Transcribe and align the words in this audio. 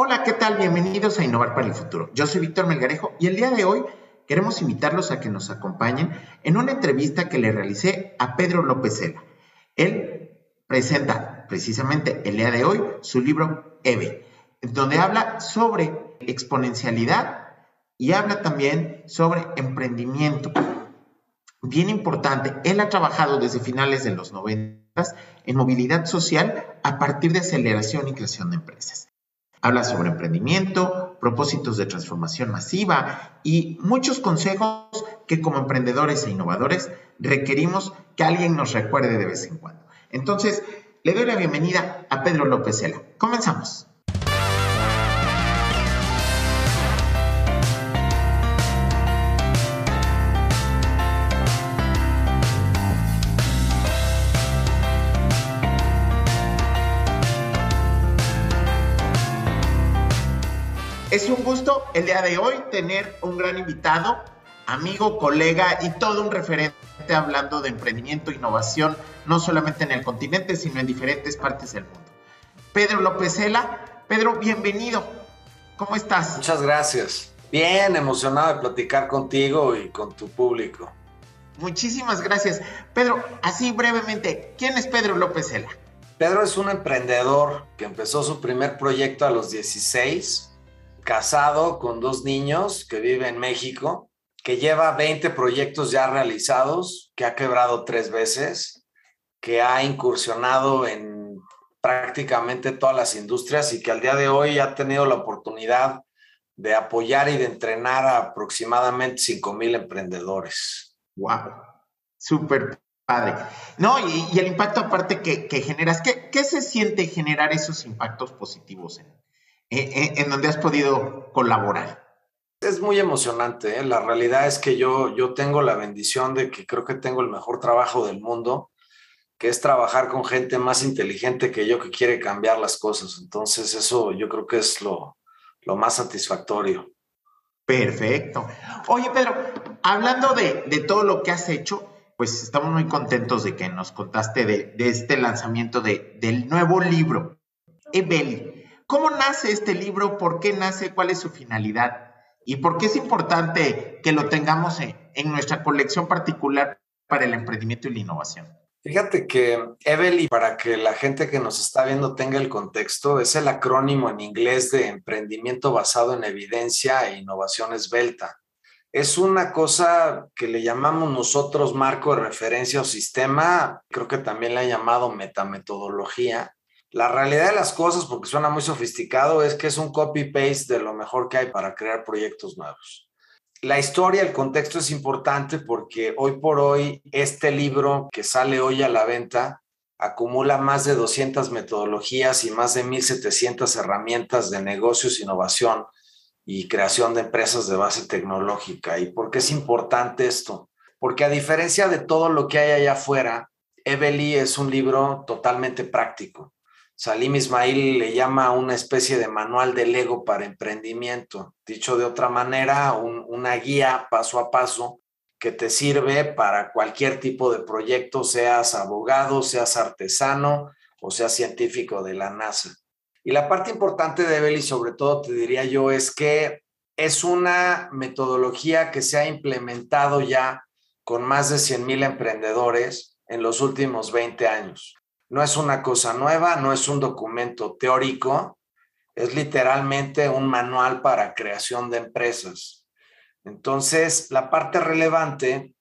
Hola, 0.00 0.22
¿qué 0.22 0.32
tal? 0.32 0.58
Bienvenidos 0.58 1.18
a 1.18 1.24
Innovar 1.24 1.56
para 1.56 1.66
el 1.66 1.74
Futuro. 1.74 2.08
Yo 2.14 2.28
soy 2.28 2.40
Víctor 2.40 2.68
Melgarejo 2.68 3.16
y 3.18 3.26
el 3.26 3.34
día 3.34 3.50
de 3.50 3.64
hoy 3.64 3.82
queremos 4.28 4.62
invitarlos 4.62 5.10
a 5.10 5.18
que 5.18 5.28
nos 5.28 5.50
acompañen 5.50 6.12
en 6.44 6.56
una 6.56 6.70
entrevista 6.70 7.28
que 7.28 7.40
le 7.40 7.50
realicé 7.50 8.14
a 8.20 8.36
Pedro 8.36 8.62
López 8.62 8.96
Cela. 8.96 9.24
Él 9.74 10.38
presenta 10.68 11.46
precisamente 11.48 12.22
el 12.26 12.36
día 12.36 12.52
de 12.52 12.64
hoy 12.64 12.80
su 13.00 13.20
libro 13.20 13.80
EVE, 13.82 14.24
donde 14.62 15.00
habla 15.00 15.40
sobre 15.40 15.92
exponencialidad 16.20 17.48
y 17.96 18.12
habla 18.12 18.40
también 18.40 19.02
sobre 19.08 19.48
emprendimiento. 19.56 20.52
Bien 21.60 21.90
importante, 21.90 22.54
él 22.62 22.78
ha 22.78 22.88
trabajado 22.88 23.40
desde 23.40 23.58
finales 23.58 24.04
de 24.04 24.14
los 24.14 24.32
90 24.32 25.02
en 25.44 25.56
movilidad 25.56 26.06
social 26.06 26.78
a 26.84 27.00
partir 27.00 27.32
de 27.32 27.40
aceleración 27.40 28.06
y 28.06 28.12
creación 28.12 28.50
de 28.50 28.56
empresas. 28.58 29.07
Habla 29.60 29.84
sobre 29.84 30.10
emprendimiento, 30.10 31.16
propósitos 31.20 31.76
de 31.76 31.86
transformación 31.86 32.50
masiva 32.50 33.40
y 33.42 33.78
muchos 33.80 34.20
consejos 34.20 35.04
que 35.26 35.40
como 35.40 35.58
emprendedores 35.58 36.24
e 36.24 36.30
innovadores 36.30 36.90
requerimos 37.18 37.92
que 38.14 38.24
alguien 38.24 38.54
nos 38.54 38.72
recuerde 38.72 39.18
de 39.18 39.26
vez 39.26 39.46
en 39.46 39.58
cuando. 39.58 39.82
Entonces, 40.10 40.62
le 41.02 41.12
doy 41.12 41.26
la 41.26 41.36
bienvenida 41.36 42.06
a 42.08 42.22
Pedro 42.22 42.44
López 42.44 42.78
Cela. 42.78 43.02
Comenzamos. 43.18 43.87
Es 61.28 61.36
un 61.36 61.44
gusto 61.44 61.84
el 61.92 62.06
día 62.06 62.22
de 62.22 62.38
hoy 62.38 62.54
tener 62.70 63.18
un 63.20 63.36
gran 63.36 63.58
invitado, 63.58 64.16
amigo, 64.64 65.18
colega 65.18 65.78
y 65.82 65.90
todo 65.90 66.22
un 66.22 66.30
referente 66.30 66.74
hablando 67.14 67.60
de 67.60 67.68
emprendimiento 67.68 68.30
e 68.30 68.36
innovación, 68.36 68.96
no 69.26 69.38
solamente 69.38 69.84
en 69.84 69.92
el 69.92 70.02
continente, 70.02 70.56
sino 70.56 70.80
en 70.80 70.86
diferentes 70.86 71.36
partes 71.36 71.74
del 71.74 71.84
mundo. 71.84 72.00
Pedro 72.72 73.02
López 73.02 73.34
Cela. 73.34 73.78
Pedro, 74.08 74.36
bienvenido. 74.36 75.04
¿Cómo 75.76 75.96
estás? 75.96 76.38
Muchas 76.38 76.62
gracias. 76.62 77.30
Bien, 77.52 77.94
emocionado 77.94 78.54
de 78.54 78.60
platicar 78.60 79.06
contigo 79.06 79.76
y 79.76 79.90
con 79.90 80.14
tu 80.14 80.30
público. 80.30 80.90
Muchísimas 81.58 82.22
gracias. 82.22 82.62
Pedro, 82.94 83.22
así 83.42 83.72
brevemente, 83.72 84.54
¿quién 84.56 84.78
es 84.78 84.86
Pedro 84.86 85.14
López 85.14 85.48
Cela? 85.48 85.68
Pedro 86.16 86.42
es 86.42 86.56
un 86.56 86.70
emprendedor 86.70 87.66
que 87.76 87.84
empezó 87.84 88.22
su 88.22 88.40
primer 88.40 88.78
proyecto 88.78 89.26
a 89.26 89.30
los 89.30 89.50
16 89.50 90.47
casado 91.08 91.78
con 91.78 92.00
dos 92.00 92.22
niños 92.24 92.86
que 92.86 93.00
vive 93.00 93.28
en 93.28 93.38
México, 93.38 94.10
que 94.44 94.58
lleva 94.58 94.94
20 94.94 95.30
proyectos 95.30 95.90
ya 95.90 96.06
realizados, 96.10 97.14
que 97.16 97.24
ha 97.24 97.34
quebrado 97.34 97.86
tres 97.86 98.10
veces, 98.10 98.86
que 99.40 99.62
ha 99.62 99.82
incursionado 99.82 100.86
en 100.86 101.40
prácticamente 101.80 102.72
todas 102.72 102.94
las 102.94 103.16
industrias 103.16 103.72
y 103.72 103.82
que 103.82 103.90
al 103.90 104.02
día 104.02 104.16
de 104.16 104.28
hoy 104.28 104.58
ha 104.58 104.74
tenido 104.74 105.06
la 105.06 105.14
oportunidad 105.14 106.02
de 106.56 106.74
apoyar 106.74 107.30
y 107.30 107.38
de 107.38 107.46
entrenar 107.46 108.04
a 108.04 108.18
aproximadamente 108.18 109.16
5 109.16 109.54
mil 109.54 109.76
emprendedores. 109.76 110.94
¡Wow! 111.16 111.54
Súper 112.18 112.82
padre. 113.06 113.34
No, 113.78 113.98
y, 114.06 114.38
el 114.38 114.48
impacto 114.48 114.80
aparte 114.80 115.22
que, 115.22 115.62
generas, 115.62 116.02
¿qué, 116.02 116.28
¿qué, 116.28 116.44
se 116.44 116.60
siente 116.60 117.06
generar 117.06 117.54
esos 117.54 117.86
impactos 117.86 118.32
positivos 118.32 118.98
en, 118.98 119.06
en 119.70 120.30
donde 120.30 120.48
has 120.48 120.56
podido 120.56 121.32
colaborar? 121.32 122.08
Es 122.60 122.80
muy 122.80 122.98
emocionante. 122.98 123.78
¿eh? 123.78 123.84
La 123.84 124.00
realidad 124.00 124.46
es 124.46 124.58
que 124.58 124.76
yo, 124.76 125.14
yo 125.14 125.32
tengo 125.32 125.62
la 125.62 125.76
bendición 125.76 126.34
de 126.34 126.50
que 126.50 126.66
creo 126.66 126.84
que 126.84 126.94
tengo 126.94 127.20
el 127.20 127.28
mejor 127.28 127.60
trabajo 127.60 128.06
del 128.06 128.20
mundo, 128.20 128.70
que 129.38 129.48
es 129.48 129.60
trabajar 129.60 130.08
con 130.08 130.24
gente 130.24 130.58
más 130.58 130.82
inteligente 130.82 131.52
que 131.52 131.68
yo 131.68 131.78
que 131.78 131.90
quiere 131.90 132.18
cambiar 132.18 132.58
las 132.58 132.78
cosas. 132.78 133.18
Entonces 133.22 133.74
eso 133.74 134.10
yo 134.10 134.28
creo 134.28 134.46
que 134.46 134.58
es 134.58 134.82
lo, 134.82 135.16
lo 135.62 135.76
más 135.76 135.94
satisfactorio. 135.96 136.90
Perfecto. 137.64 138.48
Oye, 138.88 139.10
Pedro, 139.10 139.36
hablando 139.82 140.34
de, 140.34 140.64
de, 140.66 140.80
todo 140.80 141.04
lo 141.04 141.22
que 141.22 141.30
has 141.30 141.48
hecho, 141.50 141.88
pues 142.16 142.42
estamos 142.42 142.72
muy 142.72 142.86
contentos 142.86 143.44
de 143.44 143.54
que 143.54 143.68
nos 143.68 143.92
contaste 143.92 144.46
de, 144.46 144.64
de 144.76 144.88
este 144.88 145.16
lanzamiento 145.16 145.80
de, 145.80 146.18
del 146.20 146.48
nuevo 146.48 146.80
libro, 146.80 147.38
Ebeli. 147.92 148.57
¿Cómo 148.88 149.10
nace 149.10 149.52
este 149.52 149.74
libro? 149.74 150.16
¿Por 150.16 150.40
qué 150.40 150.54
nace? 150.54 150.94
¿Cuál 150.94 151.10
es 151.10 151.18
su 151.18 151.28
finalidad? 151.28 152.14
¿Y 152.46 152.56
por 152.56 152.78
qué 152.78 152.86
es 152.86 152.96
importante 152.96 154.00
que 154.02 154.12
lo 154.12 154.30
tengamos 154.30 154.80
en, 154.80 155.30
nuestra 155.30 155.62
colección 155.62 156.08
particular 156.08 156.80
para 157.06 157.26
el 157.26 157.34
emprendimiento 157.34 157.88
y 157.88 157.92
la 157.92 157.98
innovación? 157.98 158.48
Fíjate 158.82 159.26
que 159.26 159.62
Evely, 159.84 160.28
para 160.28 160.56
que 160.56 160.78
la 160.78 160.94
gente 160.94 161.28
que 161.28 161.38
nos 161.38 161.60
está 161.60 161.84
viendo 161.84 162.14
tenga 162.14 162.38
el 162.38 162.48
contexto, 162.48 163.20
es 163.20 163.36
el 163.36 163.46
acrónimo 163.48 164.08
en 164.08 164.20
inglés 164.20 164.70
de 164.70 164.86
emprendimiento 164.86 165.70
basado 165.70 166.14
en 166.14 166.24
evidencia 166.24 167.10
e 167.10 167.18
innovación 167.18 167.74
esbelta. 167.74 168.40
Es 168.90 169.18
una 169.18 169.52
cosa 169.52 170.28
que 170.34 170.48
le 170.48 170.62
llamamos 170.62 171.12
nosotros 171.12 171.74
marco 171.74 172.16
de 172.16 172.22
referencia 172.22 172.80
o 172.80 172.84
sistema, 172.84 173.82
creo 173.90 174.08
que 174.08 174.16
también 174.16 174.54
le 174.54 174.60
ha 174.60 174.64
llamado 174.64 175.12
metametodología, 175.12 176.54
la 176.90 177.08
realidad 177.08 177.50
de 177.50 177.54
las 177.54 177.72
cosas, 177.72 178.06
porque 178.06 178.30
suena 178.30 178.48
muy 178.48 178.62
sofisticado, 178.62 179.42
es 179.42 179.54
que 179.54 179.66
es 179.66 179.76
un 179.76 179.92
copy-paste 179.92 180.74
de 180.74 180.80
lo 180.80 180.94
mejor 180.94 181.28
que 181.28 181.36
hay 181.36 181.50
para 181.50 181.74
crear 181.74 182.02
proyectos 182.02 182.56
nuevos. 182.56 183.08
La 183.60 183.78
historia, 183.78 184.22
el 184.22 184.32
contexto 184.32 184.78
es 184.78 184.90
importante 184.90 185.58
porque 185.58 186.14
hoy 186.16 186.40
por 186.40 186.60
hoy 186.60 187.02
este 187.12 187.50
libro 187.50 188.08
que 188.12 188.22
sale 188.22 188.60
hoy 188.60 188.82
a 188.82 188.88
la 188.88 189.04
venta 189.04 189.62
acumula 189.98 190.58
más 190.58 190.84
de 190.84 190.94
200 190.94 191.50
metodologías 191.50 192.44
y 192.44 192.52
más 192.52 192.74
de 192.74 192.84
1.700 192.84 193.76
herramientas 193.76 194.50
de 194.50 194.62
negocios, 194.62 195.18
innovación 195.20 195.86
y 196.46 196.68
creación 196.68 197.14
de 197.14 197.22
empresas 197.22 197.66
de 197.66 197.76
base 197.76 198.06
tecnológica. 198.06 198.98
¿Y 199.00 199.10
por 199.10 199.30
qué 199.30 199.38
es 199.38 199.50
importante 199.50 200.26
esto? 200.26 200.70
Porque 201.00 201.24
a 201.24 201.28
diferencia 201.28 201.88
de 201.88 201.98
todo 201.98 202.28
lo 202.28 202.46
que 202.46 202.60
hay 202.60 202.70
allá 202.70 202.92
afuera, 202.92 203.50
Evely 203.84 204.36
es 204.36 204.56
un 204.56 204.70
libro 204.70 205.24
totalmente 205.26 205.82
práctico 205.82 206.52
Salim 207.00 207.36
Ismail 207.36 207.96
le 207.96 208.12
llama 208.12 208.50
una 208.50 208.74
especie 208.74 209.18
de 209.18 209.28
manual 209.28 209.72
de 209.72 209.86
Lego 209.86 210.24
para 210.24 210.44
emprendimiento. 210.44 211.54
Dicho 211.64 211.96
de 211.96 212.04
otra 212.04 212.28
manera, 212.28 212.94
una 212.94 213.54
guía 213.54 214.08
paso 214.10 214.40
a 214.40 214.50
paso 214.50 214.98
que 215.38 215.52
te 215.52 215.70
sirve 215.70 216.24
para 216.24 216.72
cualquier 216.72 217.20
tipo 217.20 217.52
de 217.52 217.60
proyecto, 217.60 218.24
seas 218.24 218.74
abogado, 218.74 219.44
seas 219.44 219.76
artesano 219.76 220.72
o 221.00 221.12
seas 221.12 221.32
científico 221.32 222.02
de 222.02 222.14
la 222.14 222.30
NASA. 222.30 222.74
Y 223.22 223.30
la 223.30 223.48
parte 223.48 223.70
importante 223.70 224.24
de 224.24 224.40
Belly, 224.40 224.60
sobre 224.60 224.90
todo, 224.90 225.20
te 225.22 225.32
diría 225.32 225.62
yo, 225.62 225.92
es 225.92 226.12
que 226.12 226.64
es 226.96 227.22
una 227.22 227.90
metodología 227.92 228.90
que 228.90 229.02
se 229.02 229.18
ha 229.18 229.28
implementado 229.28 230.20
ya 230.20 230.64
con 231.04 231.22
más 231.22 231.48
de 231.50 231.60
100 231.60 231.86
mil 231.86 232.02
emprendedores 232.02 233.20
en 233.28 233.44
los 233.44 233.60
últimos 233.60 234.10
20 234.10 234.48
años 234.48 234.98
no 235.30 235.42
es 235.42 235.56
una 235.56 235.82
cosa 235.82 236.14
nueva, 236.14 236.56
no 236.56 236.72
es 236.72 236.88
un 236.88 237.00
documento 237.00 237.76
teórico, 237.78 238.58
es 239.14 239.34
literalmente 239.34 240.28
un 240.28 240.46
manual 240.46 241.02
para 241.02 241.34
creación 241.34 241.90
de 241.90 241.98
empresas. 241.98 242.86
Entonces, 243.44 244.30
la 244.30 244.50
parte 244.50 244.80
relevante 244.80 245.74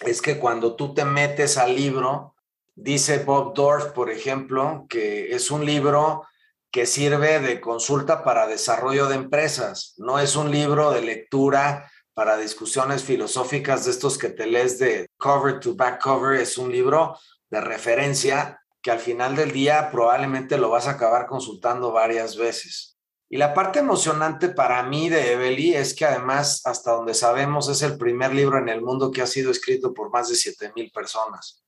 es 0.00 0.22
que 0.22 0.38
cuando 0.38 0.76
tú 0.76 0.94
te 0.94 1.04
metes 1.04 1.58
al 1.58 1.74
libro, 1.74 2.34
dice 2.74 3.18
Bob 3.18 3.54
Dorf, 3.54 3.92
por 3.92 4.10
ejemplo, 4.10 4.86
que 4.88 5.34
es 5.34 5.50
un 5.50 5.64
libro 5.66 6.26
que 6.70 6.86
sirve 6.86 7.40
de 7.40 7.60
consulta 7.60 8.22
para 8.22 8.46
desarrollo 8.46 9.08
de 9.08 9.16
empresas, 9.16 9.94
no 9.98 10.18
es 10.18 10.36
un 10.36 10.50
libro 10.50 10.92
de 10.92 11.02
lectura 11.02 11.90
para 12.14 12.36
discusiones 12.36 13.02
filosóficas 13.02 13.84
de 13.84 13.90
estos 13.90 14.16
que 14.18 14.28
te 14.28 14.46
lees 14.46 14.78
de 14.78 15.08
cover 15.18 15.58
to 15.58 15.74
back 15.74 16.00
cover, 16.00 16.40
es 16.40 16.56
un 16.58 16.70
libro 16.70 17.18
de 17.50 17.60
referencia 17.60 18.59
que 18.82 18.90
al 18.90 18.98
final 18.98 19.36
del 19.36 19.52
día 19.52 19.90
probablemente 19.90 20.58
lo 20.58 20.70
vas 20.70 20.86
a 20.86 20.92
acabar 20.92 21.26
consultando 21.26 21.92
varias 21.92 22.36
veces. 22.36 22.98
Y 23.28 23.36
la 23.36 23.54
parte 23.54 23.78
emocionante 23.78 24.48
para 24.48 24.82
mí 24.82 25.08
de 25.08 25.32
Evely 25.32 25.74
es 25.74 25.94
que 25.94 26.04
además, 26.04 26.62
hasta 26.64 26.92
donde 26.92 27.14
sabemos, 27.14 27.68
es 27.68 27.82
el 27.82 27.96
primer 27.96 28.34
libro 28.34 28.58
en 28.58 28.68
el 28.68 28.82
mundo 28.82 29.12
que 29.12 29.22
ha 29.22 29.26
sido 29.26 29.50
escrito 29.50 29.94
por 29.94 30.10
más 30.10 30.28
de 30.28 30.34
7 30.34 30.72
mil 30.74 30.90
personas. 30.90 31.64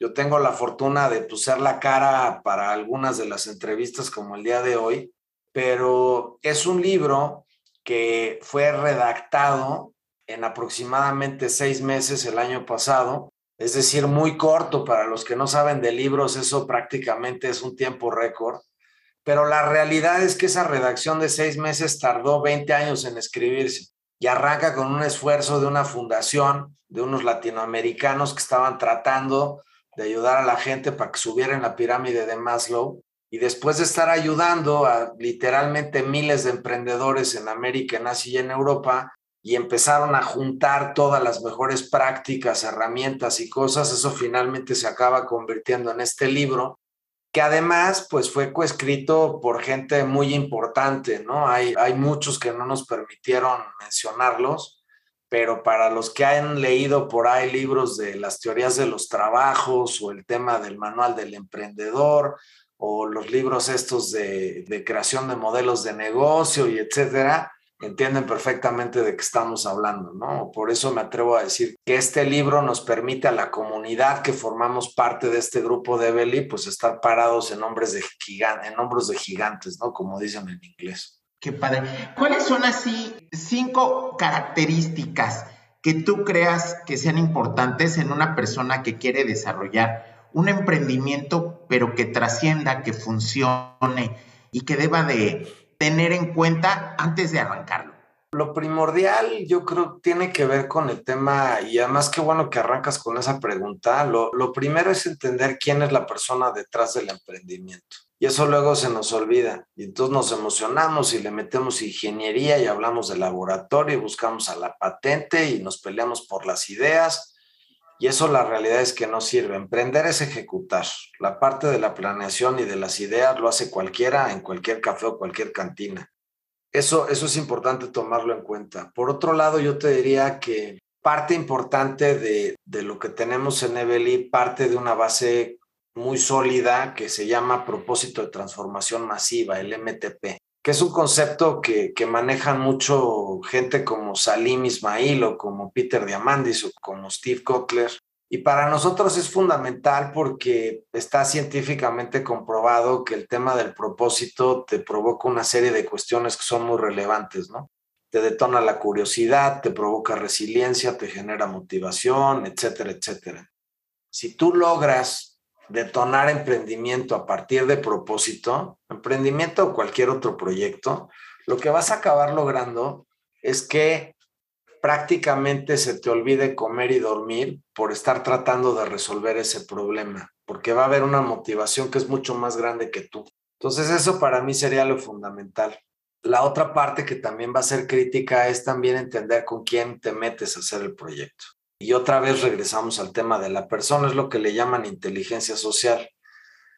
Yo 0.00 0.12
tengo 0.12 0.38
la 0.38 0.52
fortuna 0.52 1.08
de 1.08 1.22
pusar 1.22 1.60
la 1.60 1.78
cara 1.78 2.42
para 2.42 2.72
algunas 2.72 3.18
de 3.18 3.26
las 3.26 3.46
entrevistas 3.46 4.10
como 4.10 4.34
el 4.34 4.42
día 4.42 4.62
de 4.62 4.76
hoy, 4.76 5.12
pero 5.52 6.38
es 6.42 6.66
un 6.66 6.82
libro 6.82 7.46
que 7.84 8.40
fue 8.42 8.72
redactado 8.72 9.94
en 10.26 10.42
aproximadamente 10.42 11.48
seis 11.48 11.80
meses 11.80 12.26
el 12.26 12.38
año 12.38 12.66
pasado 12.66 13.32
es 13.58 13.74
decir, 13.74 14.06
muy 14.06 14.36
corto 14.36 14.84
para 14.84 15.06
los 15.06 15.24
que 15.24 15.36
no 15.36 15.46
saben 15.46 15.80
de 15.80 15.92
libros, 15.92 16.36
eso 16.36 16.66
prácticamente 16.66 17.48
es 17.48 17.62
un 17.62 17.76
tiempo 17.76 18.10
récord. 18.10 18.60
pero 19.24 19.46
la 19.46 19.68
realidad 19.68 20.22
es 20.22 20.36
que 20.36 20.46
esa 20.46 20.62
redacción 20.64 21.18
de 21.18 21.28
seis 21.28 21.58
meses 21.58 21.98
tardó 21.98 22.40
20 22.42 22.72
años 22.72 23.04
en 23.04 23.18
escribirse 23.18 23.88
y 24.20 24.28
arranca 24.28 24.74
con 24.74 24.92
un 24.92 25.02
esfuerzo 25.02 25.60
de 25.60 25.66
una 25.66 25.84
fundación 25.84 26.76
de 26.88 27.02
unos 27.02 27.24
latinoamericanos 27.24 28.34
que 28.34 28.40
estaban 28.42 28.78
tratando 28.78 29.62
de 29.96 30.04
ayudar 30.04 30.36
a 30.36 30.46
la 30.46 30.56
gente 30.56 30.92
para 30.92 31.10
que 31.10 31.18
subiera 31.18 31.54
en 31.54 31.62
la 31.62 31.74
pirámide 31.74 32.26
de 32.26 32.36
Maslow. 32.36 33.02
Y 33.30 33.38
después 33.38 33.78
de 33.78 33.84
estar 33.84 34.08
ayudando 34.08 34.86
a 34.86 35.12
literalmente 35.18 36.02
miles 36.02 36.44
de 36.44 36.50
emprendedores 36.50 37.34
en 37.34 37.48
América, 37.48 37.96
en 37.96 38.06
Asia 38.06 38.32
y 38.32 38.44
en 38.44 38.50
Europa, 38.50 39.12
y 39.46 39.54
empezaron 39.54 40.16
a 40.16 40.24
juntar 40.24 40.92
todas 40.92 41.22
las 41.22 41.40
mejores 41.40 41.88
prácticas, 41.88 42.64
herramientas 42.64 43.38
y 43.38 43.48
cosas, 43.48 43.92
eso 43.92 44.10
finalmente 44.10 44.74
se 44.74 44.88
acaba 44.88 45.24
convirtiendo 45.24 45.92
en 45.92 46.00
este 46.00 46.26
libro, 46.26 46.80
que 47.32 47.40
además 47.40 48.08
pues 48.10 48.28
fue 48.28 48.52
coescrito 48.52 49.38
por 49.40 49.62
gente 49.62 50.02
muy 50.02 50.34
importante, 50.34 51.22
¿no? 51.22 51.46
Hay, 51.46 51.74
hay 51.78 51.94
muchos 51.94 52.40
que 52.40 52.50
no 52.50 52.66
nos 52.66 52.88
permitieron 52.88 53.60
mencionarlos, 53.78 54.84
pero 55.28 55.62
para 55.62 55.90
los 55.90 56.10
que 56.10 56.24
han 56.24 56.60
leído 56.60 57.06
por 57.06 57.28
ahí 57.28 57.52
libros 57.52 57.96
de 57.96 58.16
las 58.16 58.40
teorías 58.40 58.74
de 58.74 58.86
los 58.86 59.08
trabajos 59.08 60.02
o 60.02 60.10
el 60.10 60.26
tema 60.26 60.58
del 60.58 60.76
manual 60.76 61.14
del 61.14 61.34
emprendedor 61.34 62.36
o 62.78 63.06
los 63.06 63.30
libros 63.30 63.68
estos 63.68 64.10
de, 64.10 64.82
creación 64.84 65.28
de 65.28 65.36
modelos 65.36 65.84
de 65.84 65.92
negocio 65.92 66.66
y 66.66 66.78
etcétera, 66.78 67.52
entienden 67.80 68.24
perfectamente 68.24 69.02
de 69.02 69.16
qué 69.16 69.22
estamos 69.22 69.66
hablando, 69.66 70.12
¿no? 70.12 70.50
Por 70.52 70.70
eso 70.70 70.92
me 70.92 71.02
atrevo 71.02 71.36
a 71.36 71.42
decir 71.42 71.76
que 71.84 71.96
este 71.96 72.24
libro 72.24 72.62
nos 72.62 72.80
permite 72.80 73.28
a 73.28 73.32
la 73.32 73.50
comunidad 73.50 74.22
que 74.22 74.32
formamos 74.32 74.94
parte 74.94 75.28
de 75.28 75.38
este 75.38 75.60
grupo 75.60 75.98
de 75.98 76.10
Belly, 76.10 76.42
pues 76.42 76.66
estar 76.66 77.00
parados 77.00 77.50
en 77.50 77.62
hombros 77.62 77.92
de, 77.92 78.02
en 78.64 78.78
hombros 78.78 79.08
de 79.08 79.16
gigantes, 79.16 79.78
¿no? 79.80 79.92
Como 79.92 80.18
dicen 80.18 80.48
en 80.48 80.60
inglés. 80.62 81.22
Qué 81.38 81.52
padre. 81.52 81.82
¿Cuáles 82.16 82.44
son 82.44 82.64
así 82.64 83.14
cinco 83.30 84.16
características 84.16 85.46
que 85.82 85.94
tú 85.94 86.24
creas 86.24 86.78
que 86.86 86.96
sean 86.96 87.18
importantes 87.18 87.98
en 87.98 88.10
una 88.10 88.34
persona 88.34 88.82
que 88.82 88.96
quiere 88.96 89.24
desarrollar 89.24 90.28
un 90.32 90.48
emprendimiento, 90.48 91.64
pero 91.68 91.94
que 91.94 92.04
trascienda, 92.04 92.82
que 92.82 92.92
funcione 92.92 94.16
y 94.50 94.62
que 94.62 94.76
deba 94.76 95.02
de 95.02 95.46
tener 95.78 96.12
en 96.12 96.34
cuenta 96.34 96.94
antes 96.98 97.32
de 97.32 97.40
arrancarlo? 97.40 97.96
Lo 98.32 98.52
primordial 98.52 99.46
yo 99.46 99.64
creo 99.64 99.98
tiene 100.02 100.32
que 100.32 100.44
ver 100.44 100.68
con 100.68 100.90
el 100.90 101.04
tema, 101.04 101.60
y 101.62 101.78
además 101.78 102.10
qué 102.10 102.20
bueno 102.20 102.50
que 102.50 102.58
arrancas 102.58 102.98
con 102.98 103.16
esa 103.16 103.38
pregunta, 103.38 104.04
lo, 104.04 104.52
primero 104.52 104.90
es 104.90 105.06
entender 105.06 105.58
quién 105.58 105.82
es 105.82 105.92
la 105.92 106.06
persona 106.06 106.50
detrás 106.50 106.94
del 106.94 107.08
emprendimiento. 107.08 107.96
Y 108.18 108.26
eso 108.26 108.46
luego 108.46 108.74
se 108.74 108.90
nos 108.90 109.12
olvida. 109.12 109.66
Y 109.76 109.84
entonces 109.84 110.12
nos 110.12 110.32
emocionamos 110.32 111.14
y 111.14 111.20
le 111.20 111.30
metemos 111.30 111.82
ingeniería 111.82 112.58
y 112.58 112.66
hablamos 112.66 113.08
de 113.08 113.18
laboratorio 113.18 113.96
y 113.96 114.00
buscamos 114.00 114.48
a 114.48 114.56
la 114.56 114.74
patente 114.76 115.50
y 115.50 115.62
nos 115.62 115.80
peleamos 115.80 116.26
por 116.26 116.46
las 116.46 116.68
ideas. 116.70 117.35
Y 117.98 118.08
eso 118.08 118.28
la 118.28 118.44
realidad 118.44 118.80
es 118.80 118.92
que 118.92 119.06
no 119.06 119.20
sirve. 119.20 119.56
Emprender 119.56 120.06
es 120.06 120.20
ejecutar. 120.20 120.86
La 121.18 121.40
parte 121.40 121.66
de 121.66 121.78
la 121.78 121.94
planeación 121.94 122.58
y 122.58 122.64
de 122.64 122.76
las 122.76 123.00
ideas 123.00 123.38
lo 123.40 123.48
hace 123.48 123.70
cualquiera 123.70 124.32
en 124.32 124.40
cualquier 124.40 124.80
café 124.80 125.06
o 125.06 125.18
cualquier 125.18 125.52
cantina. 125.52 126.10
Eso, 126.72 127.08
eso 127.08 127.26
es 127.26 127.36
importante 127.36 127.88
tomarlo 127.88 128.34
en 128.34 128.42
cuenta. 128.42 128.92
Por 128.94 129.08
otro 129.08 129.32
lado, 129.32 129.58
yo 129.60 129.78
te 129.78 129.88
diría 129.88 130.38
que 130.38 130.78
parte 131.02 131.34
importante 131.34 132.18
de, 132.18 132.56
de 132.64 132.82
lo 132.82 132.98
que 132.98 133.08
tenemos 133.08 133.62
en 133.62 133.76
Evely 133.78 134.28
parte 134.28 134.68
de 134.68 134.76
una 134.76 134.94
base 134.94 135.58
muy 135.94 136.18
sólida 136.18 136.94
que 136.94 137.08
se 137.08 137.26
llama 137.26 137.64
propósito 137.64 138.22
de 138.22 138.28
transformación 138.28 139.06
masiva, 139.06 139.58
el 139.58 139.78
MTP, 139.78 140.36
que 140.66 140.72
es 140.72 140.82
un 140.82 140.90
concepto 140.90 141.60
que, 141.60 141.94
que 141.94 142.06
manejan 142.06 142.58
mucho 142.58 143.40
gente 143.42 143.84
como 143.84 144.16
Salim 144.16 144.64
Ismail 144.64 145.22
o 145.22 145.38
como 145.38 145.70
Peter 145.70 146.04
Diamandis 146.04 146.64
o 146.64 146.72
como 146.80 147.08
Steve 147.08 147.44
Kotler. 147.44 147.92
Y 148.28 148.38
para 148.38 148.68
nosotros 148.68 149.16
es 149.16 149.30
fundamental 149.30 150.10
porque 150.12 150.82
está 150.92 151.24
científicamente 151.24 152.24
comprobado 152.24 153.04
que 153.04 153.14
el 153.14 153.28
tema 153.28 153.54
del 153.54 153.74
propósito 153.74 154.64
te 154.64 154.80
provoca 154.80 155.28
una 155.28 155.44
serie 155.44 155.70
de 155.70 155.86
cuestiones 155.86 156.36
que 156.36 156.42
son 156.42 156.66
muy 156.66 156.78
relevantes, 156.78 157.48
¿no? 157.48 157.70
Te 158.10 158.20
detona 158.20 158.60
la 158.60 158.80
curiosidad, 158.80 159.62
te 159.62 159.70
provoca 159.70 160.16
resiliencia, 160.16 160.98
te 160.98 161.06
genera 161.06 161.46
motivación, 161.46 162.44
etcétera, 162.44 162.90
etcétera. 162.90 163.52
Si 164.10 164.34
tú 164.34 164.52
logras 164.52 165.35
detonar 165.68 166.28
emprendimiento 166.30 167.14
a 167.14 167.26
partir 167.26 167.66
de 167.66 167.76
propósito, 167.76 168.78
emprendimiento 168.88 169.64
o 169.64 169.74
cualquier 169.74 170.10
otro 170.10 170.36
proyecto, 170.36 171.08
lo 171.46 171.56
que 171.56 171.70
vas 171.70 171.90
a 171.90 171.96
acabar 171.96 172.32
logrando 172.32 173.06
es 173.42 173.66
que 173.66 174.16
prácticamente 174.80 175.76
se 175.78 175.98
te 175.98 176.10
olvide 176.10 176.54
comer 176.54 176.92
y 176.92 176.98
dormir 176.98 177.60
por 177.74 177.92
estar 177.92 178.22
tratando 178.22 178.74
de 178.74 178.84
resolver 178.86 179.36
ese 179.36 179.64
problema, 179.64 180.32
porque 180.44 180.72
va 180.72 180.82
a 180.82 180.86
haber 180.86 181.02
una 181.02 181.20
motivación 181.20 181.90
que 181.90 181.98
es 181.98 182.08
mucho 182.08 182.34
más 182.34 182.56
grande 182.56 182.90
que 182.90 183.00
tú. 183.00 183.24
Entonces 183.58 183.90
eso 183.90 184.20
para 184.20 184.42
mí 184.42 184.54
sería 184.54 184.84
lo 184.84 184.98
fundamental. 184.98 185.78
La 186.22 186.42
otra 186.42 186.72
parte 186.74 187.04
que 187.04 187.16
también 187.16 187.52
va 187.54 187.60
a 187.60 187.64
ser 187.64 187.86
crítica 187.86 188.48
es 188.48 188.64
también 188.64 188.96
entender 188.96 189.44
con 189.44 189.64
quién 189.64 190.00
te 190.00 190.12
metes 190.12 190.56
a 190.56 190.60
hacer 190.60 190.82
el 190.82 190.94
proyecto. 190.94 191.44
Y 191.78 191.92
otra 191.92 192.20
vez 192.20 192.42
regresamos 192.42 192.98
al 192.98 193.12
tema 193.12 193.38
de 193.38 193.50
la 193.50 193.68
persona, 193.68 194.08
es 194.08 194.14
lo 194.14 194.28
que 194.28 194.38
le 194.38 194.54
llaman 194.54 194.86
inteligencia 194.86 195.56
social. 195.56 196.08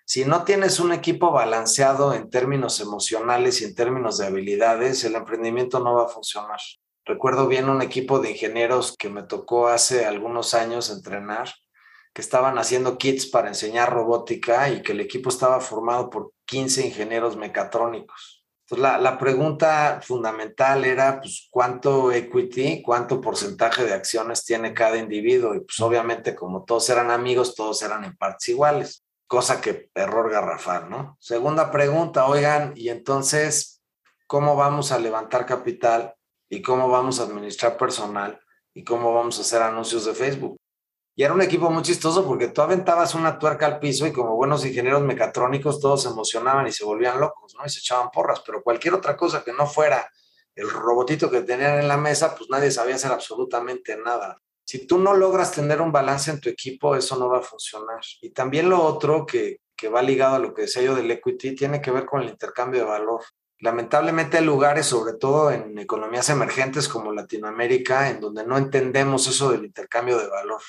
Si 0.05 0.25
no 0.25 0.45
tienes 0.45 0.81
un 0.81 0.93
equipo 0.93 1.31
balanceado 1.31 2.15
en 2.15 2.31
términos 2.31 2.81
emocionales 2.81 3.61
y 3.61 3.65
en 3.65 3.75
términos 3.75 4.19
de 4.19 4.27
habilidades, 4.27 5.05
el 5.05 5.15
emprendimiento 5.15 5.81
no 5.81 5.95
va 5.95 6.07
a 6.07 6.09
funcionar. 6.09 6.59
Recuerdo 7.05 7.47
bien 7.47 7.69
un 7.69 7.81
equipo 7.83 8.19
de 8.19 8.33
ingenieros 8.33 8.97
que 8.99 9.09
me 9.09 9.23
tocó 9.23 9.69
hace 9.69 10.05
algunos 10.05 10.55
años 10.55 10.91
entrenar, 10.91 11.53
que 12.13 12.23
estaban 12.23 12.59
haciendo 12.59 12.99
kits 12.99 13.27
para 13.27 13.49
enseñar 13.49 13.93
robótica 13.93 14.69
y 14.71 14.83
que 14.83 14.93
el 14.93 15.01
equipo 15.01 15.29
estaba 15.29 15.61
formado 15.61 16.11
por 16.11 16.33
15 16.47 16.87
ingenieros 16.87 17.37
mecatrónicos 17.37 18.38
la, 18.71 18.99
la, 18.99 19.17
pregunta 19.17 20.01
fundamental 20.03 20.85
era, 20.85 21.21
pues, 21.21 21.49
¿cuánto 21.51 22.13
equity, 22.13 22.83
cuánto 22.83 23.21
porcentaje 23.21 23.85
de 23.85 23.95
acciones 23.95 24.45
tiene 24.45 24.75
cada 24.75 24.99
individuo? 24.99 25.55
Y 25.55 25.61
pues 25.61 25.81
obviamente 25.81 26.35
como 26.35 26.65
todos 26.65 26.89
eran 26.91 27.11
amigos, 27.11 27.55
todos 27.55 27.81
eran 27.83 28.05
en 28.05 28.17
partes 28.17 28.51
iguales, 28.51 29.05
cosa 29.27 29.61
que 29.61 29.91
error 29.95 30.31
garrafal, 30.31 30.91
¿no? 30.91 31.17
Segunda 31.19 31.71
pregunta, 31.71 32.27
oigan, 32.27 32.75
y 32.77 32.91
entonces, 32.91 33.83
¿cómo 34.27 34.55
vamos 34.55 34.93
a 34.93 34.99
levantar 34.99 35.47
capital 35.47 36.15
y 36.51 36.61
cómo 36.61 36.89
vamos 36.89 37.21
a 37.21 37.25
administrar 37.25 37.79
personal 37.79 38.39
y 38.75 38.85
cómo 38.85 39.15
vamos 39.15 39.39
a 39.39 39.43
hacer 39.43 39.63
anuncios 39.63 40.05
de 40.05 40.15
Facebook? 40.15 40.59
Y 41.19 41.25
era 41.25 41.35
un 41.35 41.43
equipo 41.43 41.69
muy 41.69 41.83
chistoso 41.83 42.25
porque 42.25 42.47
tú 42.47 42.63
aventabas 42.63 43.17
una 43.17 43.41
tuerca 43.41 43.67
al 43.67 43.81
piso 43.81 44.07
y 44.07 44.13
como 44.13 44.37
buenos 44.37 44.65
ingenieros 44.65 45.03
mecatrónicos 45.03 45.81
todos 45.81 46.05
se 46.05 46.11
emocionaban 46.11 46.69
y 46.69 46.71
se 46.71 46.85
volvían 46.85 47.19
locos, 47.19 47.57
¿no? 47.59 47.67
Y 47.67 47.71
se 47.71 47.81
echaban 47.81 48.13
porras, 48.13 48.41
pero 48.47 48.63
cualquier 48.63 48.95
otra 48.95 49.17
cosa 49.17 49.43
que 49.43 49.53
no 49.53 49.67
fuera 49.67 50.09
el 50.55 50.71
robotito 50.71 51.29
que 51.29 51.41
tenían 51.41 51.81
en 51.81 51.89
la 51.89 51.97
mesa, 51.97 52.37
pues 52.37 52.49
nadie 52.51 52.71
sabía 52.71 52.95
hacer 52.95 53.11
absolutamente 53.11 53.97
nada. 53.97 54.41
Si 54.65 54.87
tú 54.87 54.97
no 54.99 55.13
logras 55.13 55.51
tener 55.51 55.81
un 55.81 55.91
balance 55.91 56.31
en 56.31 56.39
tu 56.39 56.51
equipo, 56.51 56.95
eso 56.95 57.19
no 57.19 57.29
va 57.29 57.39
a 57.39 57.43
funcionar. 57.43 57.99
Y 58.21 58.31
también 58.31 58.71
lo 58.71 58.81
otro 58.81 59.27
que, 59.27 59.63
que 59.75 59.89
va 59.89 60.03
ligado 60.03 60.37
a 60.37 60.39
lo 60.39 60.55
que 60.55 60.63
decía 60.63 60.83
yo 60.83 60.95
del 60.95 61.11
equity 61.11 61.57
tiene 61.57 61.83
que 61.83 61.91
ver 61.91 62.07
con 62.07 62.23
el 62.23 62.29
intercambio 62.29 62.83
de 62.83 62.87
valor. 62.87 63.25
Lamentablemente 63.59 64.39
hay 64.39 64.45
lugares, 64.45 64.87
sobre 64.87 65.15
todo 65.15 65.51
en 65.51 65.77
economías 65.79 66.29
emergentes 66.29 66.89
como 66.89 67.13
Latinoamérica, 67.13 68.09
en 68.09 68.21
donde 68.21 68.47
no 68.47 68.57
entendemos 68.57 69.27
eso 69.27 69.51
del 69.51 69.65
intercambio 69.65 70.17
de 70.17 70.29
valor. 70.29 70.61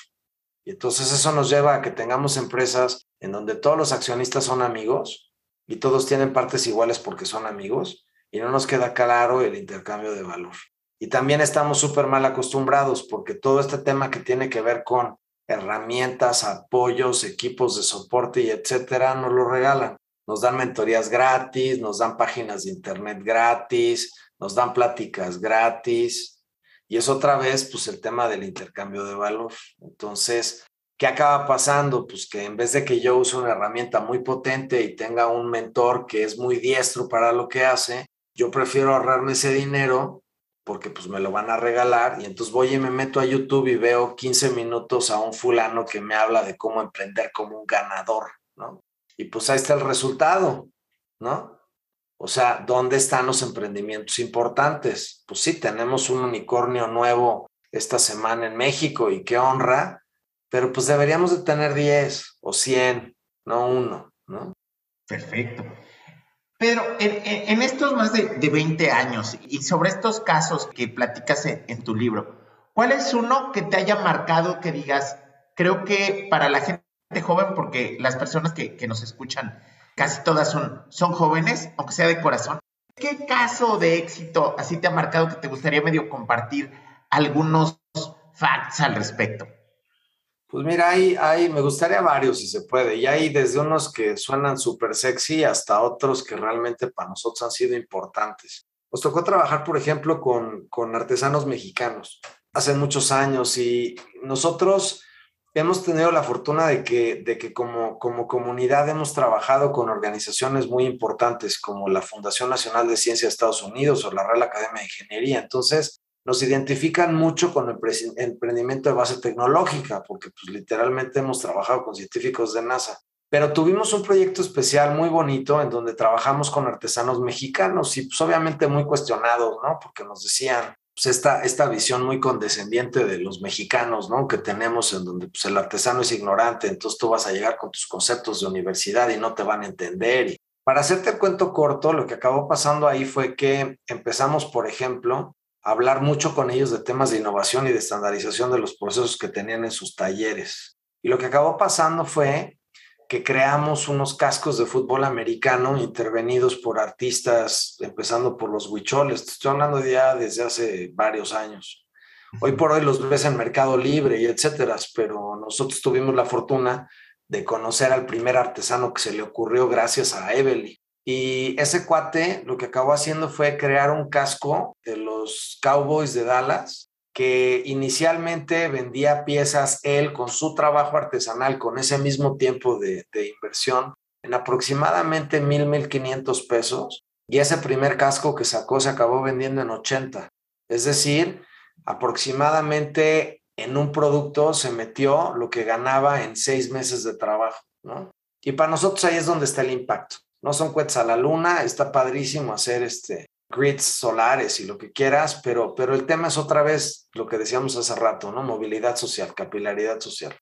Y 0.64 0.72
entonces 0.72 1.12
eso 1.12 1.32
nos 1.32 1.50
lleva 1.50 1.74
a 1.74 1.82
que 1.82 1.90
tengamos 1.90 2.36
empresas 2.36 3.08
en 3.20 3.32
donde 3.32 3.54
todos 3.54 3.76
los 3.76 3.92
accionistas 3.92 4.44
son 4.44 4.62
amigos 4.62 5.32
y 5.66 5.76
todos 5.76 6.06
tienen 6.06 6.32
partes 6.32 6.66
iguales 6.66 6.98
porque 6.98 7.24
son 7.24 7.46
amigos 7.46 8.06
y 8.30 8.40
no 8.40 8.50
nos 8.50 8.66
queda 8.66 8.94
claro 8.94 9.42
el 9.42 9.56
intercambio 9.56 10.12
de 10.12 10.22
valor. 10.22 10.54
Y 10.98 11.08
también 11.08 11.40
estamos 11.40 11.78
súper 11.78 12.06
mal 12.06 12.24
acostumbrados 12.24 13.02
porque 13.04 13.34
todo 13.34 13.60
este 13.60 13.78
tema 13.78 14.10
que 14.10 14.20
tiene 14.20 14.50
que 14.50 14.60
ver 14.60 14.84
con 14.84 15.16
herramientas, 15.48 16.44
apoyos, 16.44 17.24
equipos 17.24 17.76
de 17.76 17.82
soporte 17.82 18.42
y 18.42 18.50
etcétera, 18.50 19.14
nos 19.14 19.32
lo 19.32 19.48
regalan. 19.48 19.96
Nos 20.26 20.42
dan 20.42 20.56
mentorías 20.56 21.08
gratis, 21.08 21.80
nos 21.80 21.98
dan 21.98 22.16
páginas 22.16 22.64
de 22.64 22.70
internet 22.70 23.18
gratis, 23.24 24.14
nos 24.38 24.54
dan 24.54 24.72
pláticas 24.72 25.40
gratis, 25.40 26.39
y 26.90 26.96
es 26.96 27.08
otra 27.08 27.36
vez, 27.36 27.70
pues, 27.70 27.86
el 27.86 28.00
tema 28.00 28.28
del 28.28 28.42
intercambio 28.42 29.04
de 29.04 29.14
valor. 29.14 29.52
Entonces, 29.80 30.66
¿qué 30.98 31.06
acaba 31.06 31.46
pasando? 31.46 32.04
Pues 32.04 32.28
que 32.28 32.44
en 32.44 32.56
vez 32.56 32.72
de 32.72 32.84
que 32.84 33.00
yo 33.00 33.16
use 33.16 33.36
una 33.36 33.52
herramienta 33.52 34.00
muy 34.00 34.18
potente 34.18 34.82
y 34.82 34.96
tenga 34.96 35.28
un 35.28 35.48
mentor 35.48 36.04
que 36.06 36.24
es 36.24 36.36
muy 36.36 36.56
diestro 36.56 37.08
para 37.08 37.30
lo 37.30 37.46
que 37.46 37.64
hace, 37.64 38.06
yo 38.34 38.50
prefiero 38.50 38.92
ahorrarme 38.92 39.32
ese 39.32 39.54
dinero 39.54 40.24
porque 40.64 40.90
pues 40.90 41.06
me 41.06 41.20
lo 41.20 41.30
van 41.30 41.48
a 41.48 41.56
regalar 41.56 42.20
y 42.20 42.24
entonces 42.24 42.52
voy 42.52 42.74
y 42.74 42.78
me 42.78 42.90
meto 42.90 43.20
a 43.20 43.24
YouTube 43.24 43.68
y 43.68 43.76
veo 43.76 44.16
15 44.16 44.50
minutos 44.50 45.12
a 45.12 45.20
un 45.20 45.32
fulano 45.32 45.84
que 45.84 46.00
me 46.00 46.16
habla 46.16 46.42
de 46.42 46.56
cómo 46.56 46.82
emprender 46.82 47.30
como 47.32 47.60
un 47.60 47.66
ganador, 47.66 48.32
¿no? 48.56 48.80
Y 49.16 49.26
pues 49.26 49.48
ahí 49.48 49.56
está 49.56 49.74
el 49.74 49.80
resultado, 49.80 50.68
¿no? 51.20 51.59
O 52.22 52.28
sea, 52.28 52.62
¿dónde 52.66 52.98
están 52.98 53.24
los 53.24 53.40
emprendimientos 53.40 54.18
importantes? 54.18 55.24
Pues 55.26 55.40
sí, 55.40 55.58
tenemos 55.58 56.10
un 56.10 56.22
unicornio 56.22 56.86
nuevo 56.86 57.50
esta 57.72 57.98
semana 57.98 58.46
en 58.46 58.58
México 58.58 59.10
y 59.10 59.24
qué 59.24 59.38
honra, 59.38 60.04
pero 60.50 60.70
pues 60.70 60.86
deberíamos 60.86 61.30
de 61.30 61.42
tener 61.44 61.72
10 61.72 62.38
o 62.42 62.52
100, 62.52 63.16
no 63.46 63.68
uno, 63.68 64.12
¿no? 64.26 64.52
Perfecto. 65.08 65.64
Pedro, 66.58 66.82
en, 66.98 67.62
estos 67.62 67.94
más 67.94 68.12
de, 68.12 68.50
20 68.50 68.90
años 68.90 69.38
y 69.48 69.62
sobre 69.62 69.88
estos 69.88 70.20
casos 70.20 70.66
que 70.66 70.88
platicas 70.88 71.46
en, 71.46 71.82
tu 71.84 71.94
libro, 71.94 72.38
¿cuál 72.74 72.92
es 72.92 73.14
uno 73.14 73.50
que 73.50 73.62
te 73.62 73.78
haya 73.78 73.96
marcado 73.96 74.60
que 74.60 74.72
digas, 74.72 75.16
creo 75.56 75.86
que 75.86 76.26
para 76.28 76.50
la 76.50 76.60
gente 76.60 76.84
joven, 77.22 77.54
porque 77.54 77.96
las 77.98 78.16
personas 78.16 78.52
que, 78.52 78.76
nos 78.86 79.02
escuchan 79.02 79.58
casi 79.96 80.22
todas 80.24 80.50
son, 80.50 81.12
jóvenes, 81.12 81.70
aunque 81.76 81.94
sea 81.94 82.06
de 82.06 82.20
corazón, 82.20 82.58
¿qué 82.94 83.26
caso 83.26 83.78
de 83.78 83.98
éxito 83.98 84.54
así 84.58 84.76
te 84.78 84.88
ha 84.88 84.90
marcado 84.90 85.28
que 85.28 85.34
te 85.36 85.48
gustaría 85.48 85.82
medio 85.82 86.08
compartir 86.08 86.72
algunos 87.10 87.80
facts 88.34 88.80
al 88.80 88.94
respecto? 88.94 89.46
Pues 90.46 90.64
mira, 90.64 90.90
hay, 90.90 91.14
hay, 91.14 91.48
me 91.48 91.60
gustaría 91.60 92.00
varios 92.00 92.38
si 92.38 92.48
se 92.48 92.62
puede, 92.62 92.96
y 92.96 93.06
hay 93.06 93.28
desde 93.28 93.60
unos 93.60 93.92
que 93.92 94.16
suenan 94.16 94.58
súper 94.58 94.94
sexy 94.96 95.44
hasta 95.44 95.80
otros 95.80 96.24
que 96.24 96.36
realmente 96.36 96.88
para 96.88 97.10
nosotros 97.10 97.42
han 97.42 97.52
sido 97.52 97.76
importantes. 97.76 98.66
Nos 98.90 99.00
tocó 99.00 99.22
trabajar, 99.22 99.62
por 99.62 99.76
ejemplo, 99.76 100.20
con, 100.20 100.66
con 100.66 100.96
artesanos 100.96 101.46
mexicanos 101.46 102.20
hace 102.52 102.74
muchos 102.74 103.12
años 103.12 103.56
y 103.58 103.94
nosotros 104.22 105.04
hemos 105.54 105.84
tenido 105.84 106.12
la 106.12 106.22
fortuna 106.22 106.66
de 106.66 106.84
que, 106.84 107.22
de 107.24 107.38
que 107.38 107.52
como, 107.52 107.98
como 107.98 108.26
comunidad 108.26 108.88
hemos 108.88 109.14
trabajado 109.14 109.72
con 109.72 109.88
organizaciones 109.88 110.68
muy 110.68 110.84
importantes 110.84 111.60
como 111.60 111.88
la 111.88 112.02
Fundación 112.02 112.50
Nacional 112.50 112.88
de 112.88 112.96
Ciencia 112.96 113.26
de 113.26 113.30
Estados 113.30 113.62
Unidos 113.62 114.04
o 114.04 114.12
la 114.12 114.26
Real 114.26 114.42
Academia 114.42 114.80
de 114.80 114.84
Ingeniería. 114.84 115.40
Entonces, 115.40 116.00
nos 116.24 116.42
identifican 116.42 117.14
mucho 117.14 117.52
con 117.52 117.68
el 117.68 117.78
emprendimiento 118.16 118.88
de 118.88 118.94
base 118.94 119.20
tecnológica, 119.20 120.02
porque 120.02 120.30
pues 120.30 120.54
literalmente 120.54 121.18
hemos 121.18 121.40
trabajado 121.40 121.84
con 121.84 121.94
científicos 121.94 122.54
de 122.54 122.62
NASA. 122.62 123.00
Pero 123.30 123.52
tuvimos 123.52 123.92
un 123.92 124.02
proyecto 124.02 124.42
especial 124.42 124.96
muy 124.96 125.08
bonito 125.08 125.62
en 125.62 125.70
donde 125.70 125.94
trabajamos 125.94 126.50
con 126.50 126.66
artesanos 126.66 127.20
mexicanos 127.20 127.96
y 127.96 128.02
pues 128.02 128.20
obviamente 128.20 128.66
muy 128.66 128.84
cuestionados, 128.84 129.56
¿no? 129.62 129.78
Porque 129.80 130.04
nos 130.04 130.22
decían, 130.22 130.74
pues 130.94 131.06
esta, 131.06 131.42
esta 131.42 131.68
visión 131.68 132.02
muy 132.04 132.20
condescendiente 132.20 133.04
de 133.04 133.18
los 133.18 133.40
mexicanos, 133.40 134.10
¿no? 134.10 134.28
Que 134.28 134.38
tenemos 134.38 134.92
en 134.92 135.04
donde 135.04 135.28
pues 135.28 135.44
el 135.46 135.56
artesano 135.56 136.02
es 136.02 136.12
ignorante, 136.12 136.68
entonces 136.68 136.98
tú 136.98 137.08
vas 137.08 137.26
a 137.26 137.32
llegar 137.32 137.56
con 137.56 137.70
tus 137.70 137.86
conceptos 137.86 138.40
de 138.40 138.46
universidad 138.46 139.08
y 139.08 139.16
no 139.16 139.34
te 139.34 139.42
van 139.42 139.62
a 139.62 139.66
entender. 139.66 140.30
Y 140.30 140.40
para 140.64 140.80
hacerte 140.80 141.10
el 141.10 141.18
cuento 141.18 141.52
corto, 141.52 141.92
lo 141.92 142.06
que 142.06 142.14
acabó 142.14 142.46
pasando 142.46 142.86
ahí 142.86 143.04
fue 143.04 143.34
que 143.34 143.78
empezamos, 143.86 144.46
por 144.46 144.68
ejemplo, 144.68 145.34
hablar 145.62 146.02
mucho 146.02 146.34
con 146.34 146.50
ellos 146.50 146.70
de 146.70 146.80
temas 146.80 147.10
de 147.10 147.18
innovación 147.18 147.66
y 147.66 147.72
de 147.72 147.78
estandarización 147.78 148.52
de 148.52 148.58
los 148.58 148.76
procesos 148.76 149.16
que 149.16 149.28
tenían 149.28 149.64
en 149.64 149.70
sus 149.70 149.96
talleres. 149.96 150.78
Y 151.02 151.08
lo 151.08 151.18
que 151.18 151.26
acabó 151.26 151.56
pasando 151.56 152.04
fue 152.04 152.58
que 153.10 153.24
creamos 153.24 153.88
unos 153.88 154.14
cascos 154.14 154.56
de 154.56 154.66
fútbol 154.66 155.02
americano 155.02 155.76
intervenidos 155.76 156.54
por 156.54 156.78
artistas, 156.78 157.76
empezando 157.80 158.36
por 158.36 158.50
los 158.50 158.68
huicholes. 158.68 159.22
Estoy 159.22 159.50
hablando 159.50 159.84
ya 159.84 160.14
desde 160.14 160.44
hace 160.44 160.92
varios 160.94 161.34
años. 161.34 161.88
Hoy 162.40 162.52
por 162.52 162.70
hoy 162.70 162.82
los 162.82 163.08
ves 163.08 163.24
en 163.24 163.36
Mercado 163.36 163.76
Libre 163.76 164.20
y 164.20 164.26
etcétera, 164.26 164.76
pero 164.94 165.34
nosotros 165.34 165.82
tuvimos 165.82 166.14
la 166.14 166.24
fortuna 166.24 166.88
de 167.26 167.42
conocer 167.42 167.92
al 167.92 168.06
primer 168.06 168.36
artesano 168.36 168.94
que 168.94 169.02
se 169.02 169.12
le 169.12 169.22
ocurrió 169.22 169.68
gracias 169.68 170.14
a 170.14 170.32
Evelyn. 170.32 170.76
Y 171.04 171.60
ese 171.60 171.86
cuate 171.86 172.44
lo 172.46 172.56
que 172.56 172.66
acabó 172.66 172.92
haciendo 172.92 173.28
fue 173.28 173.56
crear 173.56 173.90
un 173.90 174.08
casco 174.08 174.76
de 174.84 174.96
los 174.96 175.58
Cowboys 175.60 176.14
de 176.14 176.22
Dallas, 176.22 176.89
que 177.20 177.60
inicialmente 177.66 178.68
vendía 178.68 179.26
piezas 179.26 179.80
él 179.82 180.14
con 180.14 180.30
su 180.30 180.54
trabajo 180.54 180.96
artesanal, 180.96 181.58
con 181.58 181.76
ese 181.76 181.98
mismo 181.98 182.38
tiempo 182.38 182.78
de, 182.78 183.04
inversión, 183.12 183.92
en 184.22 184.32
aproximadamente 184.32 185.42
mil, 185.42 185.66
mil 185.66 185.90
quinientos 185.90 186.40
pesos. 186.40 187.04
Y 187.28 187.36
ese 187.36 187.58
primer 187.58 187.98
casco 187.98 188.34
que 188.34 188.46
sacó 188.46 188.80
se 188.80 188.88
acabó 188.88 189.20
vendiendo 189.20 189.60
en 189.60 189.68
80. 189.68 190.30
Es 190.70 190.86
decir, 190.86 191.42
aproximadamente 191.84 193.42
en 193.54 193.76
un 193.76 193.92
producto 193.92 194.54
se 194.54 194.70
metió 194.70 195.34
lo 195.34 195.50
que 195.50 195.64
ganaba 195.64 196.24
en 196.24 196.36
seis 196.36 196.70
meses 196.70 197.04
de 197.04 197.18
trabajo, 197.18 197.60
¿no? 197.84 198.12
Y 198.42 198.52
para 198.52 198.70
nosotros 198.70 199.04
ahí 199.04 199.18
es 199.18 199.26
donde 199.26 199.44
está 199.44 199.60
el 199.60 199.72
impacto 199.72 200.16
no 200.42 200.52
son 200.52 200.72
cohetes 200.72 200.96
a 200.96 201.04
la 201.04 201.16
luna, 201.16 201.62
está 201.62 201.92
padrísimo 201.92 202.52
hacer 202.52 202.82
este 202.82 203.26
grids 203.50 203.84
solares 203.84 204.60
y 204.60 204.64
lo 204.64 204.78
que 204.78 204.92
quieras, 204.92 205.40
pero, 205.42 205.74
pero 205.74 205.94
el 205.94 206.06
tema 206.06 206.28
es 206.28 206.38
otra 206.38 206.62
vez 206.62 207.08
lo 207.14 207.26
que 207.26 207.36
decíamos 207.36 207.76
hace 207.76 207.94
rato, 207.96 208.30
¿no? 208.30 208.42
Movilidad 208.42 208.96
social, 208.96 209.34
capilaridad 209.34 210.00
social. 210.00 210.34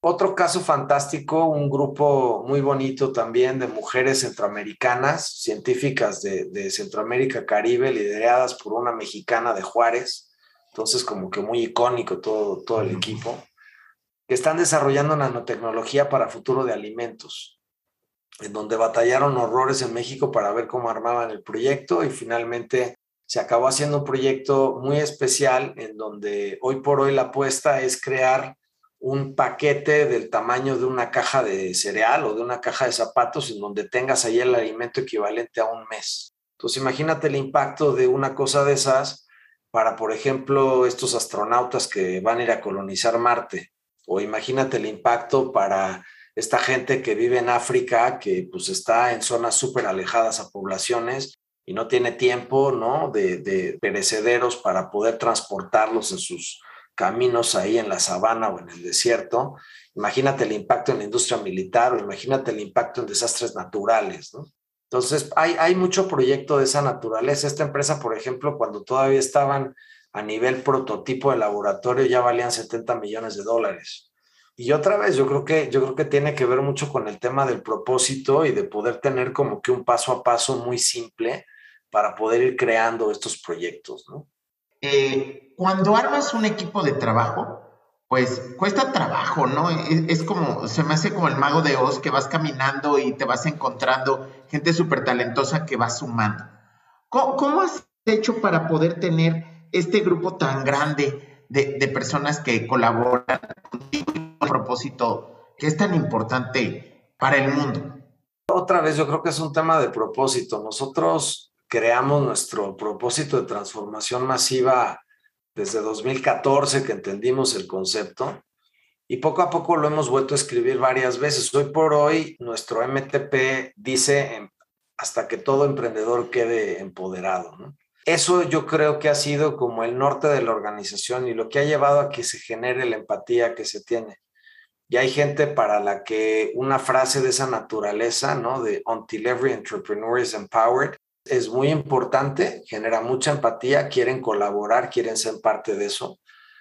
Otro 0.00 0.34
caso 0.34 0.60
fantástico, 0.60 1.46
un 1.46 1.68
grupo 1.68 2.44
muy 2.46 2.60
bonito 2.60 3.12
también 3.12 3.58
de 3.58 3.66
mujeres 3.66 4.20
centroamericanas, 4.20 5.40
científicas 5.40 6.22
de, 6.22 6.46
de 6.50 6.70
Centroamérica, 6.70 7.44
Caribe, 7.44 7.92
lideradas 7.92 8.54
por 8.54 8.72
una 8.72 8.92
mexicana 8.92 9.52
de 9.52 9.62
Juárez, 9.62 10.30
entonces 10.70 11.04
como 11.04 11.30
que 11.30 11.40
muy 11.40 11.60
icónico 11.62 12.20
todo, 12.20 12.62
todo 12.62 12.82
el 12.82 12.92
equipo, 12.92 13.42
que 14.28 14.34
están 14.34 14.56
desarrollando 14.56 15.16
nanotecnología 15.16 16.08
para 16.08 16.28
futuro 16.28 16.64
de 16.64 16.72
alimentos 16.72 17.55
en 18.40 18.52
donde 18.52 18.76
batallaron 18.76 19.36
horrores 19.36 19.82
en 19.82 19.94
México 19.94 20.30
para 20.30 20.52
ver 20.52 20.66
cómo 20.66 20.90
armaban 20.90 21.30
el 21.30 21.42
proyecto 21.42 22.04
y 22.04 22.10
finalmente 22.10 22.96
se 23.26 23.40
acabó 23.40 23.66
haciendo 23.66 23.98
un 23.98 24.04
proyecto 24.04 24.78
muy 24.82 24.98
especial 24.98 25.74
en 25.76 25.96
donde 25.96 26.58
hoy 26.62 26.80
por 26.80 27.00
hoy 27.00 27.12
la 27.12 27.22
apuesta 27.22 27.80
es 27.80 28.00
crear 28.00 28.56
un 28.98 29.34
paquete 29.34 30.06
del 30.06 30.30
tamaño 30.30 30.76
de 30.78 30.84
una 30.84 31.10
caja 31.10 31.42
de 31.42 31.74
cereal 31.74 32.24
o 32.24 32.34
de 32.34 32.42
una 32.42 32.60
caja 32.60 32.86
de 32.86 32.92
zapatos 32.92 33.50
en 33.50 33.60
donde 33.60 33.88
tengas 33.88 34.24
ahí 34.24 34.40
el 34.40 34.54
alimento 34.54 35.00
equivalente 35.00 35.60
a 35.60 35.66
un 35.66 35.84
mes. 35.90 36.34
Entonces 36.52 36.80
imagínate 36.80 37.26
el 37.26 37.36
impacto 37.36 37.92
de 37.92 38.06
una 38.06 38.34
cosa 38.34 38.64
de 38.64 38.72
esas 38.72 39.26
para, 39.70 39.96
por 39.96 40.12
ejemplo, 40.12 40.86
estos 40.86 41.14
astronautas 41.14 41.88
que 41.88 42.20
van 42.20 42.38
a 42.38 42.44
ir 42.44 42.50
a 42.50 42.60
colonizar 42.60 43.18
Marte. 43.18 43.72
O 44.06 44.20
imagínate 44.20 44.78
el 44.78 44.86
impacto 44.86 45.52
para 45.52 46.04
esta 46.36 46.58
gente 46.58 47.02
que 47.02 47.14
vive 47.14 47.38
en 47.38 47.48
África, 47.48 48.18
que 48.18 48.46
pues 48.52 48.68
está 48.68 49.14
en 49.14 49.22
zonas 49.22 49.56
súper 49.56 49.86
alejadas 49.86 50.38
a 50.38 50.50
poblaciones 50.50 51.38
y 51.64 51.72
no 51.72 51.88
tiene 51.88 52.12
tiempo, 52.12 52.72
¿no? 52.72 53.10
De, 53.10 53.78
perecederos 53.80 54.56
para 54.56 54.90
poder 54.90 55.16
transportarlos 55.16 56.12
en 56.12 56.18
sus 56.18 56.62
caminos 56.94 57.54
ahí 57.54 57.78
en 57.78 57.88
la 57.88 57.98
sabana 57.98 58.50
o 58.50 58.60
en 58.60 58.68
el 58.68 58.82
desierto. 58.82 59.56
Imagínate 59.94 60.44
el 60.44 60.52
impacto 60.52 60.92
en 60.92 60.98
la 60.98 61.04
industria 61.04 61.38
militar 61.38 61.94
o 61.94 61.98
imagínate 61.98 62.50
el 62.50 62.60
impacto 62.60 63.00
en 63.00 63.06
desastres 63.06 63.54
naturales. 63.54 64.30
Entonces, 64.90 65.30
hay, 65.36 65.56
hay 65.58 65.74
mucho 65.74 66.06
proyecto 66.06 66.58
de 66.58 66.64
esa 66.64 66.82
naturaleza. 66.82 67.46
Esta 67.46 67.64
empresa, 67.64 67.98
por 67.98 68.16
ejemplo, 68.16 68.58
cuando 68.58 68.84
todavía 68.84 69.18
estaban 69.18 69.74
a 70.12 70.22
nivel 70.22 70.62
prototipo 70.62 71.30
de 71.30 71.38
laboratorio, 71.38 72.04
ya 72.04 72.20
valían 72.20 72.52
70 72.52 72.94
millones 72.96 73.36
de 73.36 73.42
dólares. 73.42 74.12
Y 74.58 74.72
otra 74.72 74.96
vez, 74.96 75.16
yo 75.16 75.26
creo 75.26 75.44
que 75.44 75.68
yo 75.70 75.82
creo 75.82 75.94
que 75.94 76.06
tiene 76.06 76.34
que 76.34 76.46
ver 76.46 76.62
mucho 76.62 76.90
con 76.90 77.08
el 77.08 77.18
tema 77.18 77.44
del 77.44 77.62
propósito 77.62 78.46
y 78.46 78.52
de 78.52 78.64
poder 78.64 79.02
tener 79.02 79.34
como 79.34 79.60
que 79.60 79.70
un 79.70 79.84
paso 79.84 80.12
a 80.12 80.22
paso 80.22 80.64
muy 80.64 80.78
simple 80.78 81.44
para 81.90 82.14
poder 82.14 82.42
ir 82.42 82.56
creando 82.56 83.10
estos 83.10 83.36
proyectos, 83.38 84.06
¿no? 84.08 84.26
Eh, 84.80 85.52
cuando 85.56 85.94
armas 85.94 86.32
un 86.32 86.46
equipo 86.46 86.82
de 86.82 86.92
trabajo, 86.92 87.60
pues 88.08 88.54
cuesta 88.56 88.92
trabajo, 88.92 89.46
¿no? 89.46 89.68
Es, 89.70 90.22
como, 90.22 90.68
se 90.68 90.84
me 90.84 90.94
hace 90.94 91.12
como 91.12 91.28
el 91.28 91.36
mago 91.36 91.60
de 91.60 91.76
Oz 91.76 91.98
que 91.98 92.10
vas 92.10 92.26
caminando 92.26 92.98
y 92.98 93.12
te 93.12 93.24
vas 93.26 93.44
encontrando 93.44 94.30
gente 94.48 94.72
súper 94.72 95.04
talentosa 95.04 95.66
que 95.66 95.76
va 95.76 95.90
sumando. 95.90 96.44
¿Cómo, 97.10 97.36
¿Cómo, 97.36 97.60
has 97.60 97.86
hecho 98.06 98.40
para 98.40 98.68
poder 98.68 99.00
tener 99.00 99.44
este 99.72 100.00
grupo 100.00 100.36
tan 100.36 100.64
grande 100.64 101.44
de, 101.48 101.76
de 101.78 101.88
personas 101.88 102.40
que 102.40 102.66
colaboran 102.66 103.40
contigo 103.70 104.15
propósito 104.48 105.52
que 105.58 105.66
es 105.66 105.76
tan 105.76 105.94
importante 105.94 107.12
para 107.18 107.36
el 107.36 107.52
mundo? 107.52 107.96
Otra 108.48 108.80
vez, 108.80 108.96
yo 108.96 109.06
creo 109.06 109.22
que 109.22 109.30
es 109.30 109.40
un 109.40 109.52
tema 109.52 109.80
de 109.80 109.90
propósito. 109.90 110.62
Nosotros 110.62 111.52
creamos 111.68 112.22
nuestro 112.22 112.76
propósito 112.76 113.40
de 113.40 113.46
transformación 113.46 114.26
masiva 114.26 115.00
desde 115.54 115.80
2014 115.80 116.84
que 116.84 116.92
entendimos 116.92 117.54
el 117.54 117.66
concepto 117.66 118.42
y 119.08 119.18
poco 119.18 119.42
a 119.42 119.50
poco 119.50 119.76
lo 119.76 119.88
hemos 119.88 120.08
vuelto 120.08 120.34
a 120.34 120.36
escribir 120.36 120.78
varias 120.78 121.18
veces. 121.18 121.54
Hoy 121.54 121.66
por 121.66 121.94
hoy 121.94 122.36
nuestro 122.40 122.86
MTP 122.86 123.72
dice 123.76 124.50
hasta 124.96 125.28
que 125.28 125.36
todo 125.36 125.64
emprendedor 125.64 126.30
quede 126.30 126.80
empoderado. 126.80 127.56
Eso 128.04 128.42
yo 128.42 128.66
creo 128.66 128.98
que 128.98 129.08
ha 129.08 129.14
sido 129.14 129.56
como 129.56 129.84
el 129.84 129.98
norte 129.98 130.28
de 130.28 130.42
la 130.42 130.52
organización 130.52 131.26
y 131.26 131.34
lo 131.34 131.48
que 131.48 131.58
ha 131.58 131.64
llevado 131.64 132.00
a 132.00 132.08
que 132.08 132.22
se 132.22 132.38
genere 132.38 132.84
la 132.84 132.96
empatía 132.96 133.54
que 133.54 133.64
se 133.64 133.82
tiene. 133.82 134.18
Y 134.88 134.96
hay 134.96 135.10
gente 135.10 135.46
para 135.48 135.80
la 135.80 136.04
que 136.04 136.52
una 136.54 136.78
frase 136.78 137.20
de 137.20 137.30
esa 137.30 137.46
naturaleza, 137.48 138.36
¿no? 138.36 138.62
De 138.62 138.82
until 138.86 139.26
every 139.26 139.52
entrepreneur 139.52 140.18
is 140.20 140.34
empowered, 140.34 140.96
es 141.24 141.48
muy 141.48 141.68
importante, 141.68 142.62
genera 142.66 143.00
mucha 143.00 143.32
empatía, 143.32 143.88
quieren 143.88 144.20
colaborar, 144.20 144.90
quieren 144.90 145.16
ser 145.16 145.40
parte 145.40 145.74
de 145.74 145.86
eso. 145.86 146.20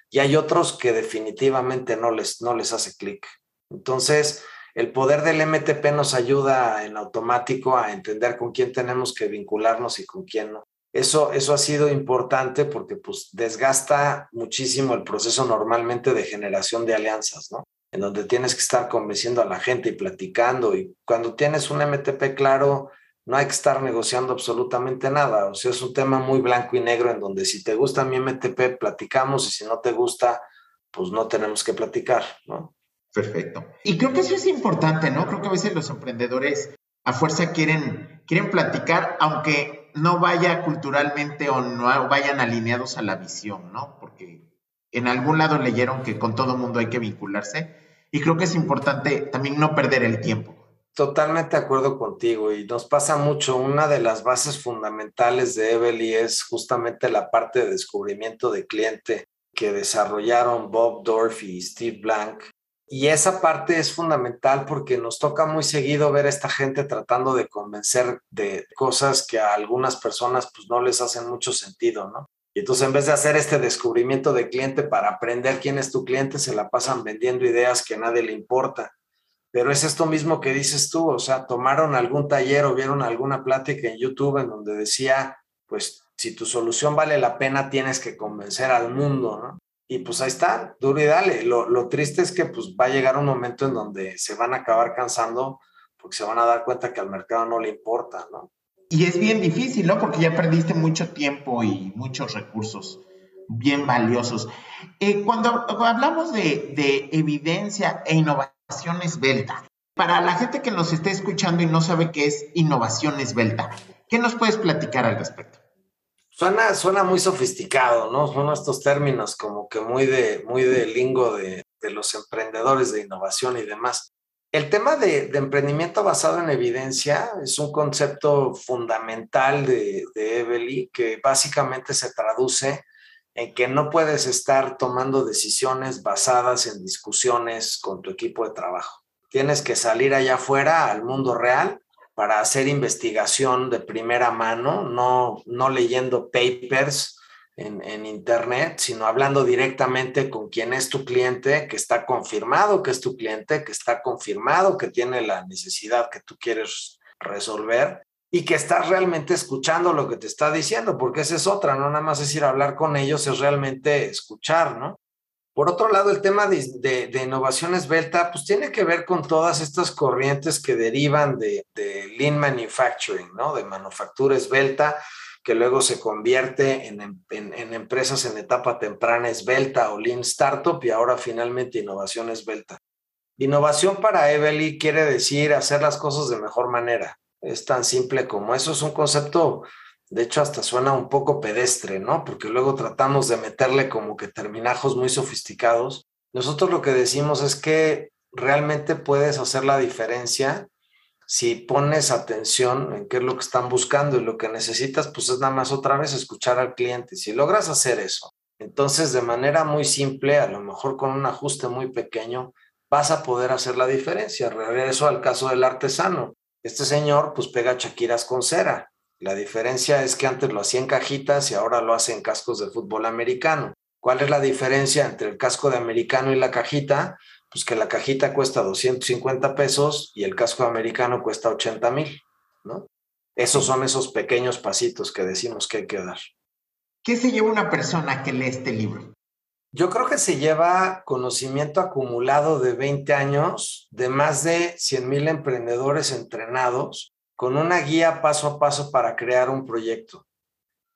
Y 0.10 0.20
hay 0.20 0.36
otros 0.36 0.77
que 0.77 0.91
definitivamente 0.91 1.96
no 1.96 2.12
les, 2.12 2.41
no 2.41 2.55
les 2.55 2.74
hace 2.74 2.96
clic. 2.96 3.27
Entonces, 3.70 4.44
el 4.74 4.91
poder 4.91 5.22
del 5.22 5.46
MTP 5.46 5.86
nos 5.94 6.13
ayuda 6.13 6.86
en 6.86 6.98
automático 6.98 7.77
a 7.77 7.91
entender 7.91 8.38
con 8.38 8.51
quién 8.51 8.74
tenemos 8.74 9.13
que 9.13 9.27
vincularnos 9.27 10.00
y 10.00 10.05
con 10.05 10.25
quién 10.25 10.51
no. 10.51 10.63
Eso, 10.94 11.34
eso 11.34 11.53
ha 11.53 11.58
sido 11.58 11.89
importante 11.89 12.65
porque 12.65 12.96
pues 12.96 13.29
desgasta 13.34 14.29
muchísimo 14.32 14.94
el 14.94 15.03
proceso 15.03 15.46
normalmente 15.46 16.13
de 16.13 16.24
generación 16.24 16.86
de 16.86 16.96
alianzas, 16.96 17.51
¿no? 17.51 17.65
En 17.95 18.01
donde 18.01 18.25
tienes 18.25 18.53
que 18.53 18.59
estar 18.59 18.89
convenciendo 18.89 19.41
a 19.41 19.45
la 19.45 19.57
gente 19.57 19.87
y 19.87 19.93
platicando. 19.93 20.75
Y 20.75 20.97
cuando 21.05 21.33
tienes 21.33 21.71
un 21.71 21.77
MTP 21.77 22.35
claro, 22.35 22.91
no 23.23 23.37
hay 23.37 23.45
que 23.45 23.53
estar 23.53 23.81
negociando 23.81 24.33
absolutamente 24.33 25.09
nada. 25.09 25.45
O 25.45 25.55
sea, 25.55 25.71
es 25.71 25.81
un 25.81 25.93
tema 25.93 26.19
muy 26.19 26.41
blanco 26.41 26.75
y 26.75 26.81
negro 26.81 27.09
en 27.09 27.21
donde 27.21 27.45
si 27.45 27.63
te 27.63 27.73
gusta 27.73 28.03
mi 28.03 28.19
MTP, 28.19 28.77
platicamos 28.77 29.47
y 29.47 29.51
si 29.51 29.63
no 29.63 29.79
te 29.79 29.93
gusta, 29.93 30.41
pues 30.91 31.09
no 31.11 31.29
tenemos 31.29 31.63
que 31.63 31.73
platicar, 31.73 32.25
¿no? 32.47 32.75
Perfecto. 33.13 33.65
Y 33.85 33.97
creo 33.97 34.11
que 34.11 34.19
eso 34.19 34.35
es 34.35 34.45
importante, 34.45 35.09
¿no? 35.09 35.25
Creo 35.25 35.41
que 35.41 35.47
a 35.47 35.51
veces 35.51 35.73
los 35.73 35.89
emprendedores 35.89 36.75
a 37.05 37.13
fuerza 37.13 37.53
quieren, 37.53 38.23
quieren 38.27 38.51
platicar, 38.51 39.15
aunque 39.21 39.89
no 39.93 40.19
vaya 40.19 40.63
culturalmente 40.63 41.49
o 41.49 41.61
no 41.61 41.85
vayan 42.09 42.41
alineados 42.41 42.97
a 42.97 43.03
la 43.03 43.15
visión, 43.15 43.71
¿no? 43.71 43.97
Porque 44.01 44.51
en 44.91 45.07
algún 45.07 45.37
lado 45.37 45.59
leyeron 45.59 46.03
que 46.03 46.19
con 46.19 46.35
todo 46.35 46.57
mundo 46.57 46.79
hay 46.79 46.87
que 46.87 46.99
vincularse 46.99 47.85
y 48.15 48.22
creo 48.22 48.38
que 48.38 48.45
es 48.45 48.55
importante 48.55 49.19
también 49.24 49.60
no 49.60 49.75
perder 49.75 50.01
el 50.05 50.22
tiempo. 50.22 50.55
Totalmente 50.93 51.57
de 51.57 51.63
acuerdo 51.63 52.00
contigo 52.00 52.53
y 52.53 52.63
nos 52.63 52.86
pasa 52.86 53.17
mucho. 53.17 53.57
Una 53.57 53.89
de 53.89 54.00
las 54.00 54.24
bases 54.24 54.63
fundamentales 54.63 55.53
de 55.55 55.74
Evely 55.74 56.13
es 56.13 56.41
justamente 56.41 57.10
la 57.10 57.29
parte 57.29 57.60
de 57.60 57.72
descubrimiento 57.72 58.51
de 58.51 58.67
cliente 58.67 59.25
que 59.53 59.74
desarrollaron 59.74 60.72
Bob 60.72 61.03
Dorff 61.03 61.43
y 61.43 61.62
Steve 61.62 62.00
Blank. 62.01 62.41
Y 62.88 63.07
esa 63.07 63.41
parte 63.41 63.79
es 63.79 63.91
fundamental 63.91 64.63
porque 64.63 64.98
nos 64.98 65.19
toca 65.19 65.45
muy 65.45 65.63
seguido 65.63 66.13
ver 66.13 66.25
a 66.25 66.29
esta 66.29 66.48
gente 66.48 66.86
tratando 66.86 67.36
de 67.36 67.50
convencer 67.50 68.22
de 68.29 68.65
cosas 68.77 69.27
que 69.27 69.39
a 69.39 69.55
algunas 69.55 69.98
personas 69.98 70.50
pues 70.55 70.67
no 70.69 70.81
les 70.81 71.01
hacen 71.01 71.27
mucho 71.27 71.51
sentido, 71.51 72.10
¿no? 72.10 72.29
Y 72.55 72.62
entonces 72.62 72.88
en 72.88 72.93
vez 72.93 73.05
de 73.05 73.12
hacer 73.12 73.35
este 73.35 73.59
descubrimiento 73.59 74.33
de 74.33 74.50
cliente 74.50 74.81
para 74.81 75.09
aprender 75.09 75.59
quién 75.59 75.77
es 75.77 75.91
tu 75.91 76.03
cliente, 76.03 76.39
se 76.39 76.55
la 76.55 76.69
pasan 76.69 77.03
vendiendo 77.03 77.45
ideas 77.45 77.83
que 77.85 77.93
a 77.93 78.00
nadie 78.00 78.24
le 78.24 78.31
importa 78.31 78.91
pero 79.55 79.71
es 79.71 79.85
esto 79.85 80.05
mismo 80.05 80.41
que 80.41 80.53
dices 80.53 80.89
tú, 80.89 81.09
o 81.09 81.17
sea, 81.17 81.45
tomaron 81.47 81.95
algún 81.95 82.27
taller 82.27 82.65
o 82.65 82.75
vieron 82.75 83.01
alguna 83.01 83.41
plática 83.41 83.88
en 83.88 83.97
YouTube 83.97 84.38
en 84.39 84.50
donde 84.50 84.75
decía, 84.75 85.38
pues 85.65 86.03
si 86.17 86.35
tu 86.35 86.45
solución 86.45 86.93
vale 86.93 87.17
la 87.17 87.38
pena, 87.38 87.69
tienes 87.69 88.01
que 88.01 88.17
convencer 88.17 88.69
al 88.69 88.93
mundo, 88.93 89.39
¿no? 89.41 89.59
Y 89.88 90.00
pues 90.00 90.19
ahí 90.19 90.27
está, 90.27 90.75
duro 90.77 91.00
y 91.00 91.05
dale. 91.05 91.43
Lo, 91.43 91.69
lo 91.69 91.88
triste 91.88 92.21
es 92.21 92.33
que 92.33 92.47
pues 92.47 92.75
va 92.77 92.88
a 92.88 92.89
llegar 92.89 93.17
un 93.17 93.27
momento 93.27 93.65
en 93.65 93.75
donde 93.75 94.17
se 94.17 94.35
van 94.35 94.53
a 94.53 94.57
acabar 94.57 94.93
cansando 94.93 95.62
porque 95.95 96.17
se 96.17 96.25
van 96.25 96.39
a 96.39 96.45
dar 96.45 96.65
cuenta 96.65 96.91
que 96.91 97.00
al 97.00 97.09
mercado 97.09 97.45
no 97.45 97.57
le 97.57 97.69
importa, 97.69 98.27
¿no? 98.33 98.51
Y 98.95 99.03
es 99.03 99.19
bien 99.19 99.41
difícil, 99.41 99.87
¿no? 99.87 99.99
Porque 99.99 100.21
ya 100.21 100.33
perdiste 100.37 100.73
mucho 100.73 101.09
tiempo 101.09 101.65
y 101.65 101.91
muchos 101.97 102.33
recursos 102.33 103.01
bien 103.49 103.85
valiosos. 103.85 104.47
Eh, 105.01 105.21
cuando 105.23 105.65
hablamos 105.67 106.31
de, 106.31 106.73
de 106.77 107.09
evidencia 107.11 108.01
e 108.05 108.15
innovación, 108.15 109.01
esbelta. 109.03 109.65
Para 109.95 110.21
la 110.21 110.35
gente 110.35 110.61
que 110.61 110.71
nos 110.71 110.93
esté 110.93 111.11
escuchando 111.11 111.61
y 111.61 111.65
no 111.65 111.81
sabe 111.81 112.11
qué 112.11 112.25
es 112.25 112.45
innovación 112.53 113.19
esbelta, 113.19 113.69
¿qué 114.07 114.17
nos 114.17 114.33
puedes 114.33 114.55
platicar 114.55 115.03
al 115.03 115.17
respecto? 115.17 115.59
Suena, 116.29 116.73
suena 116.73 117.03
muy 117.03 117.19
sofisticado, 117.19 118.09
¿no? 118.13 118.27
Son 118.27 118.49
estos 118.53 118.81
términos 118.81 119.35
como 119.35 119.67
que 119.67 119.81
muy 119.81 120.05
de, 120.05 120.45
muy 120.47 120.63
de 120.63 120.86
lingo 120.86 121.36
de 121.36 121.65
los 121.81 122.15
emprendedores 122.15 122.93
de 122.93 123.01
innovación 123.01 123.58
y 123.58 123.63
demás. 123.63 124.14
El 124.56 124.70
tema 124.70 124.96
de, 124.96 125.30
emprendimiento 125.34 126.02
basado 126.02 126.39
en 126.39 126.50
evidencia 126.50 127.30
es 127.44 127.60
un 127.60 127.74
concepto 127.74 128.54
fundamental 128.54 129.65
de, 129.65 130.06
de 130.15 130.89
que 130.94 131.20
básicamente 131.22 131.94
se 131.94 132.13
traduce 132.13 132.86
en 133.34 133.54
que 133.54 133.68
no 133.68 133.89
puedes 133.89 134.28
estar 134.28 134.78
tomando 134.78 135.26
decisiones 135.26 136.04
basadas 136.04 136.68
en 136.68 136.82
discusiones 136.82 137.78
con 137.80 138.02
tu 138.02 138.12
equipo 138.12 138.48
de 138.48 138.54
trabajo. 138.54 139.04
Tienes 139.30 139.62
que 139.62 139.76
salir 139.76 140.13
allá 140.13 140.36
afuera 140.36 140.89
al 140.89 141.04
mundo 141.04 141.36
real 141.36 141.82
para 142.13 142.39
hacer 142.39 142.70
investigación 142.70 143.70
de 143.70 143.82
primera 143.82 144.32
mano, 144.32 144.88
no, 144.88 145.44
no 145.48 145.70
leyendo 145.70 146.30
papers 146.32 147.20
en, 147.58 147.82
en, 147.84 148.06
internet, 148.06 148.80
sino 148.80 149.06
hablando 149.06 149.44
directamente 149.44 150.30
con 150.30 150.50
quien 150.50 150.74
es 150.74 150.89
tu 150.89 151.06
cliente, 151.06 151.68
que 151.68 151.78
está 151.78 152.06
confirmado 152.06 152.84
que 152.84 152.91
es 152.91 153.00
tu 153.00 153.15
cliente, 153.15 153.63
que 153.63 153.72
está 153.72 154.02
confirmado 154.02 154.78
que 154.78 154.89
tiene 154.89 155.22
la 155.22 155.46
necesidad 155.46 156.10
que 156.10 156.20
tú 156.20 156.36
quieres 156.38 157.00
resolver 157.20 158.06
y 158.30 158.44
que 158.44 158.56
estás 158.56 158.89
realmente 158.89 159.34
escuchando 159.34 159.94
lo 159.94 160.10
que 160.10 160.18
te 160.18 160.28
está 160.28 160.52
diciendo, 160.52 160.98
porque 160.98 161.22
esa 161.22 161.36
es 161.36 161.48
otra, 161.48 161.76
no 161.76 161.89
nada 161.89 162.02
más 162.02 162.20
es 162.20 162.36
ir 162.36 162.44
a 162.44 162.50
hablar 162.50 162.76
con 162.76 162.98
ellos, 162.98 163.26
es 163.28 163.39
realmente 163.39 164.10
escuchar, 164.10 164.78
¿no? 164.78 165.00
Por 165.54 165.70
otro 165.70 165.88
lado, 165.88 166.12
el 166.12 166.20
tema 166.20 166.48
de, 166.48 166.68
de, 166.82 167.08
de 167.08 167.24
innovación 167.24 167.76
esbelta, 167.76 168.30
pues 168.30 168.44
tiene 168.44 168.74
que 168.74 168.84
ver 168.84 169.06
con 169.06 169.26
todas 169.26 169.62
estas 169.62 169.89
corrientes 169.89 170.62
que 170.62 170.76
derivan 170.76 171.39
de, 171.39 171.65
de 171.74 172.13
lean 172.18 172.38
manufacturing, 172.38 173.34
¿no? 173.34 173.56
De 173.56 173.63
manufactura 173.63 174.36
esbelta, 174.36 175.02
que 175.45 175.53
luego 175.53 175.79
se 175.79 175.99
convierte 175.99 176.88
en, 176.88 177.01
en, 177.29 177.53
en, 177.53 177.73
empresas 177.75 178.25
en 178.25 178.38
etapa 178.39 178.79
temprana 178.79 179.29
esbelta 179.29 179.93
o 179.93 179.99
lean 179.99 180.21
startup 180.21 180.84
y 180.84 180.89
ahora 180.89 181.19
finalmente 181.19 181.79
innovación 181.79 182.31
esbelta. 182.31 182.79
Innovación 183.38 183.97
para 183.97 184.31
Evely 184.31 184.79
quiere 184.79 185.05
decir 185.05 185.53
hacer 185.53 185.84
las 185.84 185.97
cosas 185.97 186.29
de 186.29 186.41
mejor 186.41 186.71
manera, 186.71 187.19
es 187.41 187.63
tan 187.63 187.84
simple 187.84 188.27
como 188.27 188.55
eso. 188.55 188.71
Es 188.71 188.81
un 188.81 188.91
concepto, 188.91 189.62
de 190.10 190.23
hecho, 190.23 190.41
hasta 190.41 190.63
suena 190.63 190.93
un 190.93 191.10
poco 191.10 191.39
pedestre, 191.39 191.99
¿no? 191.99 192.25
Porque 192.25 192.49
luego 192.49 192.73
tratamos 192.73 193.27
de 193.27 193.38
meterle 193.38 193.88
como 193.88 194.17
que 194.17 194.27
terminajos 194.27 194.95
muy 194.95 195.10
sofisticados. 195.10 196.08
Nosotros 196.34 196.71
lo 196.71 196.81
que 196.81 196.91
decimos 196.91 197.43
es 197.43 197.55
que 197.55 198.10
realmente 198.31 198.95
puedes 198.95 199.38
hacer 199.38 199.63
la 199.63 199.77
diferencia 199.77 200.67
si 201.27 201.55
pones 201.55 202.11
atención 202.11 202.93
en 202.93 203.07
qué 203.07 203.17
es 203.17 203.23
lo 203.23 203.33
que 203.33 203.43
están 203.43 203.69
buscando 203.69 204.17
y 204.17 204.23
lo 204.23 204.38
que 204.38 204.49
necesitas, 204.49 205.07
pues 205.07 205.29
es 205.29 205.39
nada 205.39 205.53
más 205.53 205.71
otra 205.71 205.97
vez 205.97 206.13
escuchar 206.13 206.59
al 206.59 206.75
cliente. 206.75 207.15
Si 207.15 207.33
logras 207.33 207.69
hacer 207.69 207.99
eso, 207.99 208.33
entonces 208.59 209.11
de 209.11 209.21
manera 209.21 209.63
muy 209.63 209.85
simple, 209.85 210.38
a 210.38 210.47
lo 210.47 210.59
mejor 210.59 210.97
con 210.97 211.11
un 211.11 211.25
ajuste 211.25 211.67
muy 211.67 211.91
pequeño, 211.91 212.53
vas 212.89 213.11
a 213.11 213.23
poder 213.23 213.51
hacer 213.51 213.77
la 213.77 213.88
diferencia. 213.88 214.49
Regreso 214.49 215.07
al 215.07 215.21
caso 215.21 215.49
del 215.49 215.63
artesano. 215.63 216.35
Este 216.63 216.85
señor 216.85 217.33
pues 217.33 217.47
pega 217.47 217.77
chaquiras 217.77 218.25
con 218.25 218.41
cera. 218.41 218.91
La 219.19 219.33
diferencia 219.33 220.03
es 220.03 220.15
que 220.15 220.27
antes 220.27 220.51
lo 220.51 220.61
hacía 220.61 220.79
en 220.79 220.88
cajitas 220.88 221.51
y 221.51 221.55
ahora 221.55 221.81
lo 221.81 221.93
hace 221.93 222.13
en 222.13 222.21
cascos 222.21 222.59
de 222.59 222.69
fútbol 222.69 223.05
americano. 223.05 223.73
¿Cuál 223.99 224.21
es 224.21 224.29
la 224.29 224.39
diferencia 224.39 225.05
entre 225.05 225.29
el 225.29 225.38
casco 225.38 225.71
de 225.71 225.77
americano 225.77 226.31
y 226.31 226.35
la 226.35 226.51
cajita? 226.51 227.17
Pues 227.56 227.63
que 227.63 227.78
la 227.78 227.88
cajita 227.88 228.34
cuesta 228.34 228.63
250 228.63 229.56
pesos 229.56 230.12
y 230.13 230.26
el 230.26 230.36
casco 230.36 230.65
americano 230.65 231.24
cuesta 231.24 231.48
80 231.48 231.89
mil, 231.91 232.22
¿no? 232.65 232.86
Esos 233.34 233.65
son 233.65 233.86
esos 233.86 234.10
pequeños 234.10 234.58
pasitos 234.58 235.13
que 235.13 235.24
decimos 235.24 235.70
que 235.70 235.78
hay 235.78 235.88
que 235.88 236.04
dar. 236.04 236.20
¿Qué 237.02 237.15
se 237.15 237.32
lleva 237.32 237.50
una 237.50 237.70
persona 237.70 238.24
que 238.24 238.34
lee 238.34 238.48
este 238.48 238.74
libro? 238.74 239.13
Yo 239.72 239.89
creo 239.89 240.06
que 240.06 240.18
se 240.18 240.36
lleva 240.36 241.04
conocimiento 241.06 241.80
acumulado 241.80 242.60
de 242.60 242.74
20 242.74 243.13
años 243.13 243.88
de 243.89 244.10
más 244.10 244.44
de 244.44 244.76
100 244.78 245.08
mil 245.08 245.30
emprendedores 245.30 246.12
entrenados 246.12 247.13
con 247.38 247.56
una 247.56 247.80
guía 247.80 248.22
paso 248.22 248.48
a 248.48 248.60
paso 248.60 248.91
para 248.91 249.15
crear 249.15 249.50
un 249.50 249.65
proyecto. 249.65 250.28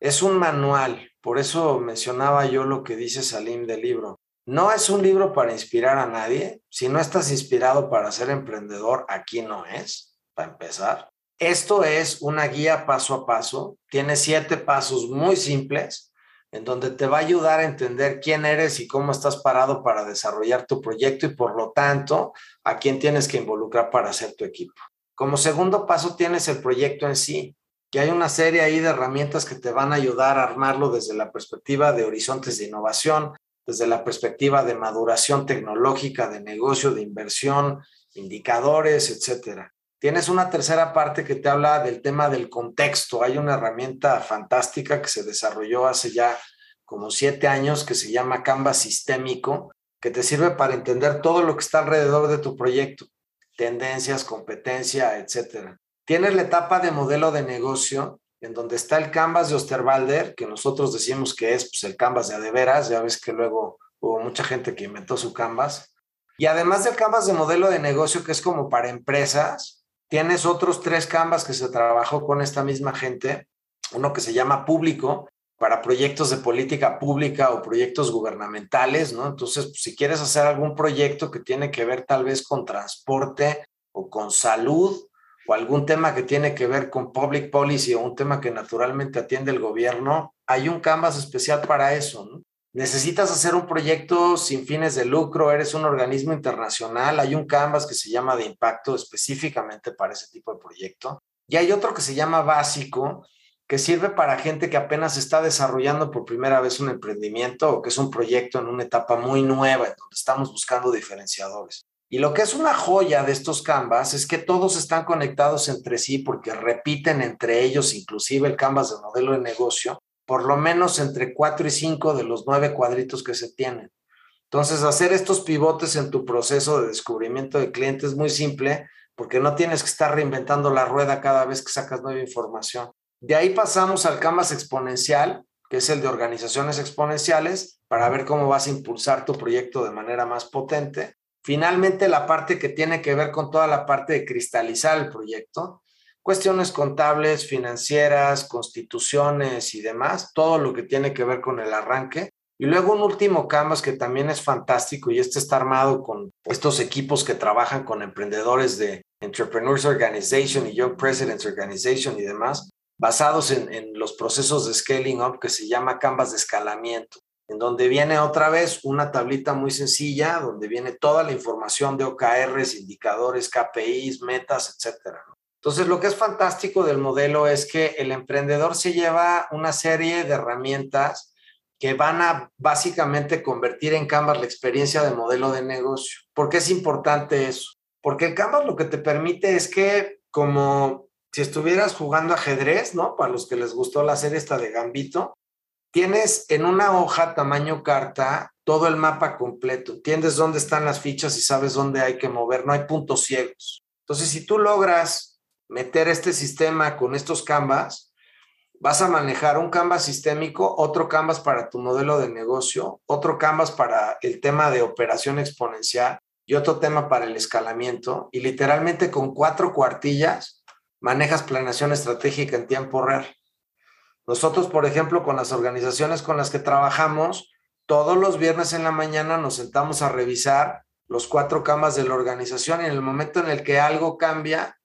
Es 0.01 0.21
un 0.21 0.37
manual, 0.37 1.09
por 1.21 1.39
eso 1.39 1.79
mencionaba 1.79 2.47
yo 2.47 2.65
lo 2.65 2.83
que 2.83 2.97
dice 2.97 3.23
Salim 3.23 3.65
del 3.65 3.81
libro. 3.81 4.18
No 4.49 4.71
es 4.71 4.89
un 4.89 5.03
libro 5.03 5.31
para 5.31 5.51
inspirar 5.51 5.99
a 5.99 6.07
nadie. 6.07 6.63
Si 6.69 6.89
no 6.89 6.99
estás 6.99 7.29
inspirado 7.29 7.87
para 7.87 8.11
ser 8.11 8.31
emprendedor, 8.31 9.05
aquí 9.07 9.43
no 9.43 9.63
es, 9.67 10.17
para 10.33 10.53
empezar. 10.53 11.11
Esto 11.37 11.83
es 11.83 12.19
una 12.23 12.47
guía 12.47 12.87
paso 12.87 13.13
a 13.13 13.27
paso. 13.27 13.77
Tiene 13.91 14.15
siete 14.15 14.57
pasos 14.57 15.07
muy 15.07 15.35
simples 15.35 16.11
en 16.51 16.65
donde 16.65 16.89
te 16.89 17.05
va 17.05 17.17
a 17.17 17.21
ayudar 17.21 17.59
a 17.59 17.65
entender 17.65 18.19
quién 18.21 18.43
eres 18.43 18.79
y 18.79 18.87
cómo 18.87 19.11
estás 19.11 19.37
parado 19.37 19.83
para 19.83 20.03
desarrollar 20.03 20.65
tu 20.65 20.81
proyecto 20.81 21.27
y 21.27 21.35
por 21.35 21.55
lo 21.55 21.71
tanto 21.71 22.33
a 22.63 22.79
quién 22.79 22.97
tienes 22.97 23.27
que 23.27 23.37
involucrar 23.37 23.91
para 23.91 24.09
hacer 24.09 24.33
tu 24.33 24.45
equipo. 24.45 24.81
Como 25.13 25.37
segundo 25.37 25.85
paso 25.85 26.15
tienes 26.15 26.47
el 26.47 26.59
proyecto 26.59 27.05
en 27.05 27.15
sí, 27.15 27.55
que 27.91 27.99
hay 27.99 28.09
una 28.09 28.29
serie 28.29 28.61
ahí 28.61 28.79
de 28.79 28.89
herramientas 28.89 29.45
que 29.45 29.53
te 29.53 29.71
van 29.71 29.93
a 29.93 29.97
ayudar 29.97 30.39
a 30.39 30.43
armarlo 30.43 30.89
desde 30.89 31.13
la 31.13 31.31
perspectiva 31.31 31.91
de 31.91 32.03
horizontes 32.03 32.57
de 32.57 32.65
innovación, 32.65 33.33
desde 33.69 33.87
la 33.87 34.03
perspectiva 34.03 34.63
de 34.63 34.75
maduración 34.75 35.45
tecnológica, 35.45 36.27
de 36.27 36.41
negocio, 36.41 36.91
de 36.91 37.01
inversión, 37.01 37.81
indicadores, 38.15 39.11
etcétera. 39.11 39.71
tienes 39.99 40.27
una 40.27 40.49
tercera 40.49 40.91
parte 40.91 41.23
que 41.23 41.35
te 41.35 41.49
habla 41.49 41.83
del 41.83 42.01
tema 42.01 42.29
del 42.29 42.49
contexto. 42.49 43.21
Hay 43.21 43.37
una 43.37 43.53
herramienta 43.53 44.19
fantástica 44.21 45.01
que 45.01 45.09
se 45.09 45.23
desarrolló 45.23 45.87
hace 45.87 46.11
ya 46.11 46.37
como 46.85 47.11
siete 47.11 47.47
años 47.47 47.83
que 47.83 47.93
se 47.93 48.11
llama 48.11 48.41
Canvas 48.41 48.77
Sistémico, 48.77 49.71
que 50.01 50.09
te 50.09 50.23
sirve 50.23 50.51
para 50.51 50.73
entender 50.73 51.21
todo 51.21 51.43
lo 51.43 51.55
que 51.55 51.63
está 51.63 51.79
alrededor 51.79 52.27
de 52.29 52.39
tu 52.39 52.55
proyecto, 52.55 53.05
tendencias, 53.57 54.23
competencia, 54.23 55.19
etcétera. 55.19 55.77
Tienes 56.05 56.33
la 56.33 56.41
etapa 56.43 56.79
de 56.79 56.91
modelo 56.91 57.31
de 57.31 57.43
negocio, 57.43 58.19
en 58.41 58.53
donde 58.53 58.75
está 58.75 58.97
el 58.97 59.11
Canvas 59.11 59.49
de 59.49 59.55
Osterwalder, 59.55 60.33
que 60.35 60.47
nosotros 60.47 60.93
decimos 60.93 61.35
que 61.35 61.53
es 61.53 61.65
pues, 61.65 61.83
el 61.83 61.97
Canvas 61.97 62.29
de 62.29 62.35
adeveras, 62.35 62.89
ya 62.89 63.01
ves 63.01 63.19
que 63.19 63.33
luego 63.33 63.79
hubo 63.99 64.19
mucha 64.19 64.43
gente 64.43 64.75
que 64.75 64.85
inventó 64.85 65.17
su 65.17 65.33
Canvas. 65.33 65.93
Y 66.37 66.45
además 66.45 66.85
del 66.85 66.95
Canvas 66.95 67.25
de 67.27 67.33
modelo 67.33 67.69
de 67.69 67.79
negocio, 67.79 68.23
que 68.23 68.31
es 68.31 68.41
como 68.41 68.69
para 68.69 68.89
empresas, 68.89 69.83
tienes 70.07 70.45
otros 70.45 70.81
tres 70.81 71.05
Canvas 71.05 71.43
que 71.43 71.53
se 71.53 71.69
trabajó 71.69 72.25
con 72.25 72.41
esta 72.41 72.63
misma 72.63 72.93
gente, 72.93 73.47
uno 73.93 74.13
que 74.13 74.21
se 74.21 74.33
llama 74.33 74.65
público, 74.65 75.27
para 75.57 75.81
proyectos 75.81 76.29
de 76.29 76.37
política 76.37 76.97
pública 76.97 77.51
o 77.51 77.61
proyectos 77.61 78.11
gubernamentales, 78.11 79.11
¿no? 79.11 79.27
Entonces, 79.27 79.65
pues, 79.65 79.81
si 79.81 79.93
quieres 79.93 80.21
hacer 80.21 80.45
algún 80.45 80.73
proyecto 80.73 81.29
que 81.29 81.41
tiene 81.41 81.69
que 81.69 81.83
ver 81.83 82.05
tal 82.05 82.23
vez 82.23 82.47
con 82.47 82.65
transporte 82.65 83.65
o 83.91 84.09
con 84.09 84.31
salud 84.31 85.08
o 85.49 85.53
algún 85.55 85.83
tema 85.83 86.13
que 86.13 86.21
tiene 86.21 86.53
que 86.53 86.67
ver 86.67 86.91
con 86.91 87.11
public 87.11 87.49
policy 87.49 87.95
o 87.95 88.01
un 88.01 88.15
tema 88.15 88.39
que 88.39 88.51
naturalmente 88.51 89.17
atiende 89.17 89.49
el 89.49 89.59
gobierno, 89.59 90.35
hay 90.45 90.69
un 90.69 90.79
canvas 90.79 91.17
especial 91.17 91.61
para 91.61 91.95
eso. 91.95 92.43
Necesitas 92.71 93.31
hacer 93.31 93.55
un 93.55 93.65
proyecto 93.65 94.37
sin 94.37 94.67
fines 94.67 94.93
de 94.93 95.05
lucro, 95.05 95.51
eres 95.51 95.73
un 95.73 95.85
organismo 95.85 96.33
internacional, 96.33 97.19
hay 97.19 97.33
un 97.33 97.47
canvas 97.47 97.87
que 97.87 97.95
se 97.95 98.11
llama 98.11 98.35
de 98.35 98.45
impacto 98.45 98.93
específicamente 98.93 99.91
para 99.91 100.13
ese 100.13 100.27
tipo 100.27 100.53
de 100.53 100.59
proyecto. 100.59 101.23
Y 101.47 101.55
hay 101.55 101.71
otro 101.71 101.95
que 101.95 102.03
se 102.03 102.13
llama 102.13 102.43
básico, 102.43 103.25
que 103.67 103.79
sirve 103.79 104.11
para 104.11 104.37
gente 104.37 104.69
que 104.69 104.77
apenas 104.77 105.17
está 105.17 105.41
desarrollando 105.41 106.11
por 106.11 106.25
primera 106.25 106.61
vez 106.61 106.79
un 106.79 106.89
emprendimiento 106.89 107.71
o 107.71 107.81
que 107.81 107.89
es 107.89 107.97
un 107.97 108.11
proyecto 108.11 108.59
en 108.59 108.67
una 108.67 108.83
etapa 108.83 109.15
muy 109.15 109.41
nueva, 109.41 109.87
en 109.87 109.95
donde 109.97 110.15
estamos 110.15 110.51
buscando 110.51 110.91
diferenciadores. 110.91 111.87
Y 112.11 112.17
lo 112.17 112.33
que 112.33 112.41
es 112.41 112.55
una 112.55 112.73
joya 112.73 113.21
de 113.23 113.31
estos 113.31 113.61
Canvas 113.61 114.15
es 114.15 114.25
que 114.25 114.39
todos 114.39 114.75
están 114.75 115.05
conectados 115.05 115.69
entre 115.69 115.99
sí 115.99 116.17
porque 116.17 116.53
repiten 116.53 117.21
entre 117.21 117.63
ellos, 117.63 117.93
inclusive 117.93 118.47
el 118.47 118.55
Canvas 118.55 118.89
de 118.89 119.01
modelo 119.01 119.33
de 119.33 119.39
negocio, 119.39 120.01
por 120.25 120.43
lo 120.43 120.57
menos 120.57 120.97
entre 120.97 121.35
cuatro 121.35 121.67
y 121.67 121.71
cinco 121.71 122.15
de 122.15 122.23
los 122.23 122.45
nueve 122.47 122.73
cuadritos 122.73 123.23
que 123.23 123.35
se 123.35 123.53
tienen. 123.53 123.91
Entonces, 124.45 124.81
hacer 124.81 125.13
estos 125.13 125.41
pivotes 125.41 125.95
en 125.95 126.09
tu 126.09 126.25
proceso 126.25 126.81
de 126.81 126.87
descubrimiento 126.87 127.59
de 127.59 127.71
clientes 127.71 128.11
es 128.11 128.15
muy 128.15 128.31
simple 128.31 128.89
porque 129.13 129.39
no 129.39 129.53
tienes 129.53 129.83
que 129.83 129.89
estar 129.89 130.15
reinventando 130.15 130.71
la 130.71 130.85
rueda 130.85 131.21
cada 131.21 131.45
vez 131.45 131.61
que 131.61 131.71
sacas 131.71 132.01
nueva 132.01 132.19
información. 132.19 132.89
De 133.21 133.35
ahí 133.35 133.51
pasamos 133.51 134.07
al 134.07 134.17
Canvas 134.17 134.51
exponencial, 134.51 135.43
que 135.69 135.77
es 135.77 135.89
el 135.91 136.01
de 136.01 136.07
organizaciones 136.07 136.79
exponenciales, 136.79 137.81
para 137.87 138.09
ver 138.09 138.25
cómo 138.25 138.47
vas 138.47 138.65
a 138.65 138.71
impulsar 138.71 139.25
tu 139.25 139.33
proyecto 139.33 139.83
de 139.83 139.91
manera 139.91 140.25
más 140.25 140.45
potente. 140.45 141.18
Finalmente, 141.49 142.07
la 142.07 142.27
parte 142.27 142.59
que 142.59 142.69
tiene 142.69 143.01
que 143.01 143.15
ver 143.15 143.31
con 143.31 143.49
toda 143.49 143.65
la 143.65 143.83
parte 143.83 144.13
de 144.13 144.23
cristalizar 144.23 144.99
el 144.99 145.09
proyecto, 145.09 145.81
cuestiones 146.21 146.71
contables, 146.71 147.47
financieras, 147.47 148.47
constituciones 148.47 149.73
y 149.73 149.81
demás, 149.81 150.31
todo 150.35 150.59
lo 150.59 150.73
que 150.73 150.83
tiene 150.83 151.11
que 151.11 151.23
ver 151.23 151.41
con 151.41 151.59
el 151.59 151.73
arranque. 151.73 152.29
Y 152.59 152.67
luego 152.67 152.93
un 152.93 153.01
último 153.01 153.47
Canvas 153.47 153.81
que 153.81 153.93
también 153.93 154.29
es 154.29 154.43
fantástico 154.43 155.09
y 155.09 155.17
este 155.17 155.39
está 155.39 155.55
armado 155.55 156.03
con 156.03 156.31
estos 156.45 156.79
equipos 156.79 157.23
que 157.23 157.33
trabajan 157.33 157.83
con 157.83 158.03
emprendedores 158.03 158.77
de 158.77 159.01
Entrepreneurs 159.19 159.85
Organization 159.85 160.67
y 160.67 160.75
Young 160.75 160.97
Presidents 160.97 161.47
Organization 161.47 162.15
y 162.19 162.21
demás, 162.21 162.69
basados 162.99 163.49
en, 163.49 163.97
los 163.97 164.13
procesos 164.13 164.67
de 164.67 164.75
scaling 164.75 165.23
up 165.23 165.39
que 165.39 165.49
se 165.49 165.67
llama 165.67 165.97
Canvas 165.97 166.29
de 166.29 166.37
escalamiento, 166.37 167.19
en 167.49 167.57
donde 167.57 167.87
viene 167.87 168.19
otra 168.19 168.49
vez 168.49 168.81
una 168.83 169.11
tablita 169.11 169.53
muy 169.53 169.71
sencilla, 169.71 170.39
donde 170.39 170.67
viene 170.67 170.91
toda 170.93 171.23
la 171.23 171.31
información 171.31 171.97
de 171.97 172.05
OKRs, 172.05 172.75
indicadores, 172.75 173.49
KPIs, 173.49 174.21
metas, 174.21 174.75
etcétera. 174.75 175.25
Entonces, 175.55 175.87
lo 175.87 175.99
que 175.99 176.07
es 176.07 176.15
fantástico 176.15 176.83
del 176.83 176.99
modelo 176.99 177.47
es 177.47 177.69
que 177.69 177.95
el 177.97 178.11
emprendedor 178.11 178.75
se 178.75 178.93
lleva 178.93 179.47
una 179.51 179.73
serie 179.73 180.23
de 180.23 180.33
herramientas 180.33 181.33
que 181.79 181.95
van 181.95 182.21
a 182.21 182.51
básicamente 182.57 183.41
convertir 183.41 183.93
en 183.95 184.05
Canvas 184.05 184.37
la 184.37 184.45
experiencia 184.45 185.01
de 185.01 185.15
modelo 185.15 185.51
de 185.51 185.63
negocio. 185.63 186.19
¿Por 186.35 186.49
qué 186.49 186.57
es 186.57 186.69
importante 186.69 187.47
eso? 187.47 187.71
Porque 188.01 188.27
el 188.27 188.35
Canvas 188.35 188.65
lo 188.65 188.75
que 188.75 188.85
te 188.85 188.99
permite 188.99 189.55
es 189.55 189.67
que 189.67 190.19
como 190.29 191.07
si 191.31 191.41
estuvieras 191.41 191.95
jugando 191.95 192.35
ajedrez, 192.35 192.93
¿no? 192.93 193.15
Para 193.15 193.31
los 193.31 193.47
que 193.47 193.55
les 193.55 193.73
gustó 193.73 194.03
la 194.03 194.15
serie 194.15 194.37
esta 194.37 194.57
de 194.57 194.71
Gambito, 194.71 195.37
tienes 195.91 196.45
en 196.49 196.65
una 196.65 196.97
hoja 196.99 197.35
tamaño 197.35 197.83
carta 197.83 198.53
todo 198.63 198.87
el 198.87 198.95
mapa 198.95 199.37
completo. 199.37 199.93
Entiendes 199.93 200.35
dónde 200.35 200.59
están 200.59 200.85
las 200.85 200.99
fichas 200.99 201.37
y 201.37 201.41
sabes 201.41 201.73
dónde 201.73 202.01
hay 202.01 202.17
que 202.17 202.29
mover, 202.29 202.65
no 202.65 202.73
hay 202.73 202.85
puntos 202.85 203.23
ciegos. 203.23 203.83
Entonces, 204.01 204.29
si 204.29 204.45
tú 204.45 204.59
logras 204.59 205.39
meter 205.67 206.07
este 206.07 206.33
sistema 206.33 206.97
con 206.97 207.15
estos 207.15 207.43
canvas, 207.43 208.13
vas 208.79 209.01
a 209.01 209.07
manejar 209.07 209.57
un 209.57 209.69
canvas 209.69 210.05
sistémico, 210.05 210.75
otro 210.77 211.09
canvas 211.09 211.39
para 211.39 211.69
tu 211.69 211.79
modelo 211.79 212.19
de 212.19 212.29
negocio, 212.29 213.01
otro 213.05 213.37
canvas 213.37 213.71
para 213.71 214.17
el 214.21 214.39
tema 214.39 214.71
de 214.71 214.81
operación 214.81 215.37
exponencial 215.37 216.19
y 216.45 216.55
otro 216.55 216.79
tema 216.79 217.09
para 217.09 217.25
el 217.25 217.35
escalamiento. 217.35 218.29
Y 218.31 218.39
literalmente 218.39 219.11
con 219.11 219.33
cuatro 219.33 219.73
cuartillas 219.73 220.63
manejas 221.01 221.43
planeación 221.43 221.91
estratégica 221.91 222.55
en 222.55 222.67
tiempo 222.67 223.01
real. 223.01 223.27
Nosotros, 224.29 224.67
por 224.67 224.85
ejemplo, 224.85 225.23
con 225.23 225.37
las 225.37 225.51
organizaciones 225.51 226.21
con 226.21 226.37
las 226.37 226.51
que 226.51 226.59
trabajamos, 226.59 227.51
todos 227.87 228.15
los 228.15 228.37
viernes 228.37 228.73
en 228.73 228.83
la 228.83 228.91
mañana 228.91 229.37
nos 229.37 229.55
sentamos 229.55 230.03
a 230.03 230.09
revisar 230.09 230.83
los 231.07 231.25
cuatro 231.27 231.63
camas 231.63 231.95
de 231.95 232.03
la 232.03 232.13
organización 232.13 232.81
y 232.81 232.85
en 232.85 232.91
el 232.91 233.01
momento 233.01 233.39
en 233.39 233.49
el 233.49 233.63
que 233.63 233.79
algo 233.79 234.19
cambia, 234.19 234.77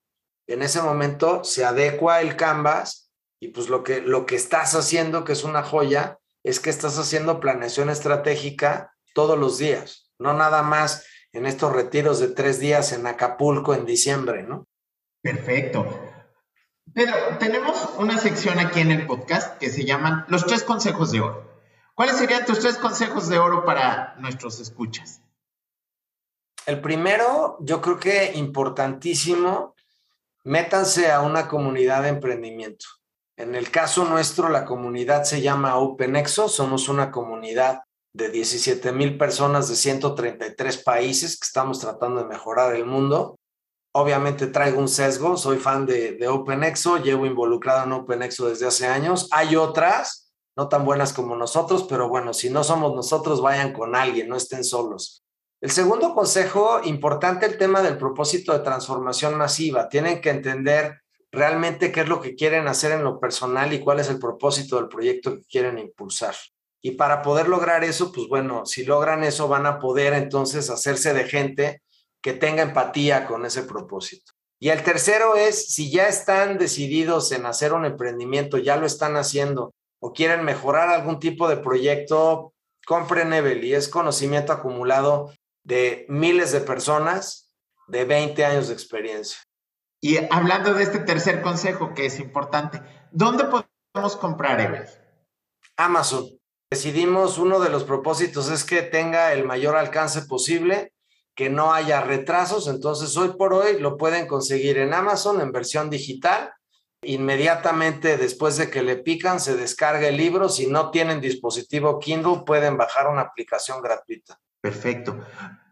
en 0.47 0.63
ese 0.63 0.81
momento 0.81 1.45
se 1.45 1.63
adecua 1.63 2.23
el 2.23 2.37
canvas 2.37 3.13
y 3.39 3.49
pues 3.49 3.69
lo 3.69 3.85
que, 3.85 4.01
lo 4.01 4.25
que 4.25 4.37
estás 4.37 4.75
haciendo, 4.75 5.25
que 5.25 5.35
es 5.35 5.45
una 5.45 5.63
joya, 5.63 6.19
es 6.43 6.59
que 6.59 6.71
estás 6.71 6.99
haciendo 6.99 7.39
planeación 7.39 7.91
estratégica 7.91 8.95
todos 9.13 9.39
los 9.39 9.59
días, 9.59 10.11
no 10.19 10.33
nada 10.33 10.63
más 10.63 11.05
en 11.35 11.45
estos 11.45 11.71
retiros 11.71 12.19
de 12.19 12.29
tres 12.29 12.61
días 12.61 12.93
en 12.93 13.07
Acapulco 13.07 13.75
en 13.75 13.85
diciembre, 13.85 14.43
¿no? 14.43 14.67
Perfecto. 15.23 16.14
Pedro, 16.95 17.17
tenemos 17.41 17.91
una 17.99 18.19
sección 18.19 18.61
aquí 18.61 18.79
en 18.79 18.93
el 18.93 19.05
podcast 19.05 19.59
que 19.59 19.69
se 19.69 19.85
llaman 19.85 20.25
los 20.29 20.47
tres 20.47 20.63
consejos 20.63 21.11
de 21.11 21.23
oro. 21.23 21.61
¿Cuáles 21.97 22.17
serían 22.19 22.47
tus 22.47 22.61
tres 22.61 22.77
consejos 22.77 23.29
de 23.29 23.41
oro 23.41 23.65
para 23.65 24.15
nuestros 24.21 24.61
escuchas? 24.61 25.21
El 26.67 26.81
primero, 26.81 27.57
yo 27.59 27.81
creo 27.81 27.99
que 27.99 28.35
importantísimo, 28.35 29.75
métanse 30.45 31.11
a 31.11 31.21
una 31.23 31.49
comunidad 31.49 32.05
de 32.05 32.11
emprendimiento. 32.11 32.87
En 33.37 33.57
el 33.57 33.73
caso 33.73 34.05
nuestro, 34.05 34.49
la 34.49 34.65
comunidad 34.65 35.25
se 35.25 35.41
llama 35.41 35.75
OpenExo, 35.75 36.49
somos 36.49 36.89
una 36.89 37.11
comunidad 37.11 37.81
de 38.13 38.31
17 38.31 38.93
mil 38.93 39.19
personas 39.19 39.69
de 39.69 39.75
133 39.75 40.79
países 40.85 41.41
que 41.41 41.45
estamos 41.45 41.81
tratando 41.81 42.23
de 42.23 42.29
mejorar 42.29 42.77
el 42.77 42.87
mundo 42.87 43.37
obviamente 43.97 44.49
traigo 44.49 44.81
un 44.81 44.89
sesgo, 44.89 45.37
soy 45.37 45.59
fan 45.59 45.87
de, 45.87 46.13
de 46.13 46.27
OpenExo, 46.29 46.99
llevo 46.99 47.27
involucrado 47.27 47.85
en 47.85 47.93
OpenExo 47.93 48.49
desde 48.49 48.67
hace 48.67 48.87
años. 48.87 49.29
Hay 49.31 49.55
otras, 49.55 50.33
no 50.57 50.69
tan 50.69 50.85
buenas 50.85 51.13
como 51.13 51.37
nosotros, 51.37 51.85
pero 51.89 52.09
bueno, 52.09 52.35
si 52.35 52.51
no 52.51 52.65
somos 52.65 52.95
nosotros, 52.95 53.41
vayan 53.41 53.73
con 53.73 53.95
alguien, 53.95 54.29
no 54.29 54.37
estén 54.37 54.65
solos. 54.65 55.25
El 55.61 55.71
segundo 55.71 56.13
consejo, 56.13 56.81
importante 56.85 57.47
el 57.47 57.57
tema 57.57 57.83
del 57.83 57.97
propósito 57.97 58.53
de 58.53 58.65
transformación 58.65 59.37
masiva. 59.37 59.89
Tienen 59.89 60.21
que 60.21 60.31
entender 60.31 61.01
realmente 61.31 61.93
qué 61.93 62.01
es 62.01 62.09
lo 62.09 62.21
que 62.21 62.35
quieren 62.35 62.67
hacer 62.67 62.93
en 62.93 63.05
lo 63.05 63.21
personal 63.21 63.73
y 63.73 63.81
cuál 63.81 64.01
es 64.01 64.09
el 64.09 64.19
propósito 64.19 64.77
del 64.77 64.89
proyecto 64.89 65.37
que 65.37 65.45
quieren 65.45 65.79
impulsar. 65.79 66.35
Y 66.83 66.93
para 66.93 67.23
poder 67.23 67.49
lograr 67.49 67.85
eso, 67.85 68.13
pues 68.13 68.27
bueno, 68.29 68.67
si 68.67 68.85
logran 68.85 69.23
eso, 69.23 69.47
van 69.47 69.67
a 69.67 69.79
poder 69.79 70.15
entonces 70.15 70.69
hacerse 70.69 71.15
de 71.15 71.25
gente 71.25 71.83
que 72.25 72.33
tenga 72.33 72.63
empatía 72.63 73.27
con 73.27 73.45
ese 73.45 73.65
propósito. 73.65 74.33
Y 74.59 74.71
el 74.71 74.83
tercero 74.83 75.37
es, 75.37 75.75
si 75.75 75.91
ya 75.93 76.09
están 76.09 76.57
decididos 76.57 77.31
en 77.33 77.45
hacer 77.45 77.75
un 77.75 77.85
emprendimiento, 77.85 78.57
ya 78.57 78.79
lo 78.79 78.87
están 78.87 79.19
haciendo 79.19 79.75
o 80.01 80.15
quieren 80.15 80.43
mejorar 80.43 80.89
algún 80.89 81.19
tipo 81.19 81.49
de 81.49 81.59
proyecto, 81.59 82.55
compren 82.87 83.35
y 83.63 83.75
Es 83.75 83.89
conocimiento 83.89 84.55
acumulado 84.55 85.35
de 85.65 86.07
miles 86.09 86.51
de 86.51 86.63
personas 86.63 87.53
de 87.89 88.07
20 88.07 88.43
años 88.43 88.69
de 88.69 88.75
experiencia. 88.75 89.41
Y 90.01 90.17
hablando 90.31 90.73
de 90.73 90.83
este 90.83 91.01
tercer 91.01 91.43
consejo 91.43 91.93
que 91.93 92.07
es 92.07 92.19
importante, 92.19 92.81
¿dónde 93.13 93.45
podemos 93.45 94.17
comprar 94.17 94.63
Evel? 94.63 94.87
Amazon. 95.77 96.27
Decidimos, 96.71 97.37
uno 97.37 97.61
de 97.61 97.69
los 97.69 97.85
propósitos 97.85 98.51
es 98.51 98.65
que 98.65 98.81
tenga 98.81 99.35
el 99.35 99.45
mayor 99.45 99.77
alcance 99.77 100.23
posible 100.23 100.94
que 101.35 101.51
no 101.51 101.73
haya 101.73 102.01
retrasos. 102.01 102.69
Entonces, 102.69 103.17
hoy 103.17 103.31
por 103.37 103.53
hoy 103.53 103.81
lo 103.81 103.97
pueden 103.97 104.27
conseguir 104.27 104.79
en 104.79 104.95
Amazon 104.95 105.41
en 105.41 105.53
versión 105.53 105.91
digital. 105.91 106.53
Inmediatamente 107.03 108.17
después 108.17 108.57
de 108.57 108.71
que 108.71 108.83
le 108.83 108.97
pican, 108.97 109.41
se 109.41 109.57
descarga 109.57 110.09
el 110.09 110.17
libro. 110.17 110.49
Si 110.49 110.67
no 110.67 110.91
tienen 110.91 111.21
dispositivo 111.21 111.99
Kindle, 111.99 112.43
pueden 112.47 112.77
bajar 112.77 113.09
una 113.09 113.23
aplicación 113.23 113.83
gratuita. 113.83 114.39
Perfecto. 114.61 115.19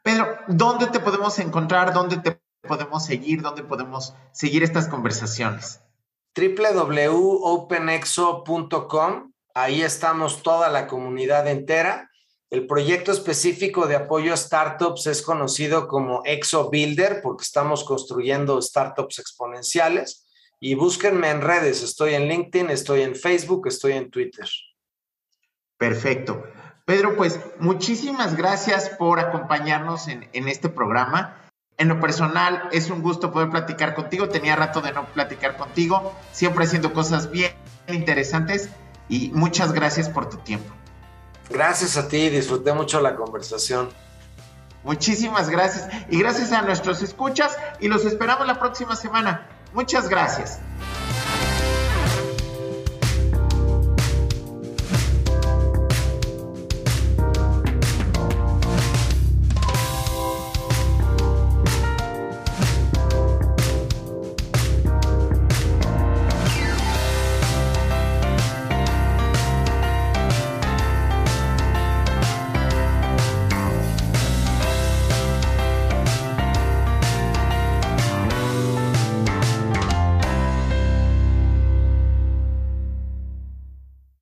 Pedro, 0.03 0.37
¿dónde 0.49 0.89
te 0.89 1.01
podemos 1.01 1.39
encontrar? 1.39 1.95
¿Dónde 1.95 2.19
te 2.19 2.43
podemos 2.61 3.07
seguir? 3.07 3.41
¿Dónde 3.41 3.63
podemos 3.63 4.15
seguir 4.33 4.63
estas 4.63 4.89
conversaciones? 4.89 5.81
www.openexo.com. 6.35 9.33
Ahí 9.55 9.83
estamos 9.83 10.43
toda 10.43 10.71
la 10.71 10.87
comunidad 10.87 11.47
entera. 11.47 12.11
El 12.53 12.67
proyecto 12.67 13.13
específico 13.13 13.87
de 13.87 13.97
apoyo 13.97 14.35
a 14.35 14.37
startups 14.37 15.07
es 15.07 15.23
conocido 15.23 15.89
como 15.89 16.21
Exo 16.27 16.69
Builder 16.69 17.23
porque 17.23 17.45
estamos 17.45 17.83
construyendo 17.83 18.61
startups 18.61 19.21
exponenciales. 19.21 20.27
Y 20.61 20.75
búsquenme 20.75 21.31
en 21.31 21.41
redes. 21.41 21.83
Estoy 21.83 22.13
en 22.13 22.29
LinkedIn, 22.29 22.69
estoy 22.69 23.01
en 23.01 23.17
Facebook, 23.17 23.69
estoy 23.69 23.93
en 23.93 24.11
Twitter. 24.11 24.47
Perfecto. 25.79 26.45
Pedro, 26.85 27.17
pues 27.17 27.41
muchísimas 27.59 28.37
gracias 28.37 28.91
por 28.91 29.19
acompañarnos 29.19 30.09
en, 30.09 30.29
en 30.35 30.47
este 30.47 30.69
programa. 30.69 31.51
En 31.79 31.89
lo 31.89 32.01
personal, 32.01 32.69
es 32.71 32.91
un 32.91 33.01
gusto 33.01 33.33
poder 33.33 33.49
platicar 33.49 33.95
contigo. 33.95 34.29
Tenía 34.29 34.57
rato 34.57 34.83
de 34.83 34.93
no 34.93 35.07
platicar 35.15 35.57
contigo, 35.57 36.15
siempre 36.33 36.67
haciendo 36.67 36.93
cosas 36.93 37.31
bien 37.31 37.53
interesantes 37.89 38.69
y 39.09 39.31
muchas 39.31 39.73
gracias 39.73 40.11
por 40.11 40.29
tu 40.29 40.37
tiempo. 40.37 40.82
Gracias 41.51 41.97
a 41.97 42.09
ti, 42.09 42.29
disfruté 42.29 42.73
mucho 42.73 43.01
la 43.01 43.15
conversación. 43.15 43.91
Muchísimas 44.85 45.49
gracias 45.49 45.89
y 46.11 46.19
gracias 46.19 46.53
a 46.53 46.63
nuestros 46.63 47.03
escuchas 47.03 47.57
y 47.81 47.89
los 47.89 48.05
esperamos 48.05 48.47
la 48.47 48.59
próxima 48.59 48.97
semana. 48.97 49.47
Muchas 49.75 50.09
gracias. 50.09 50.59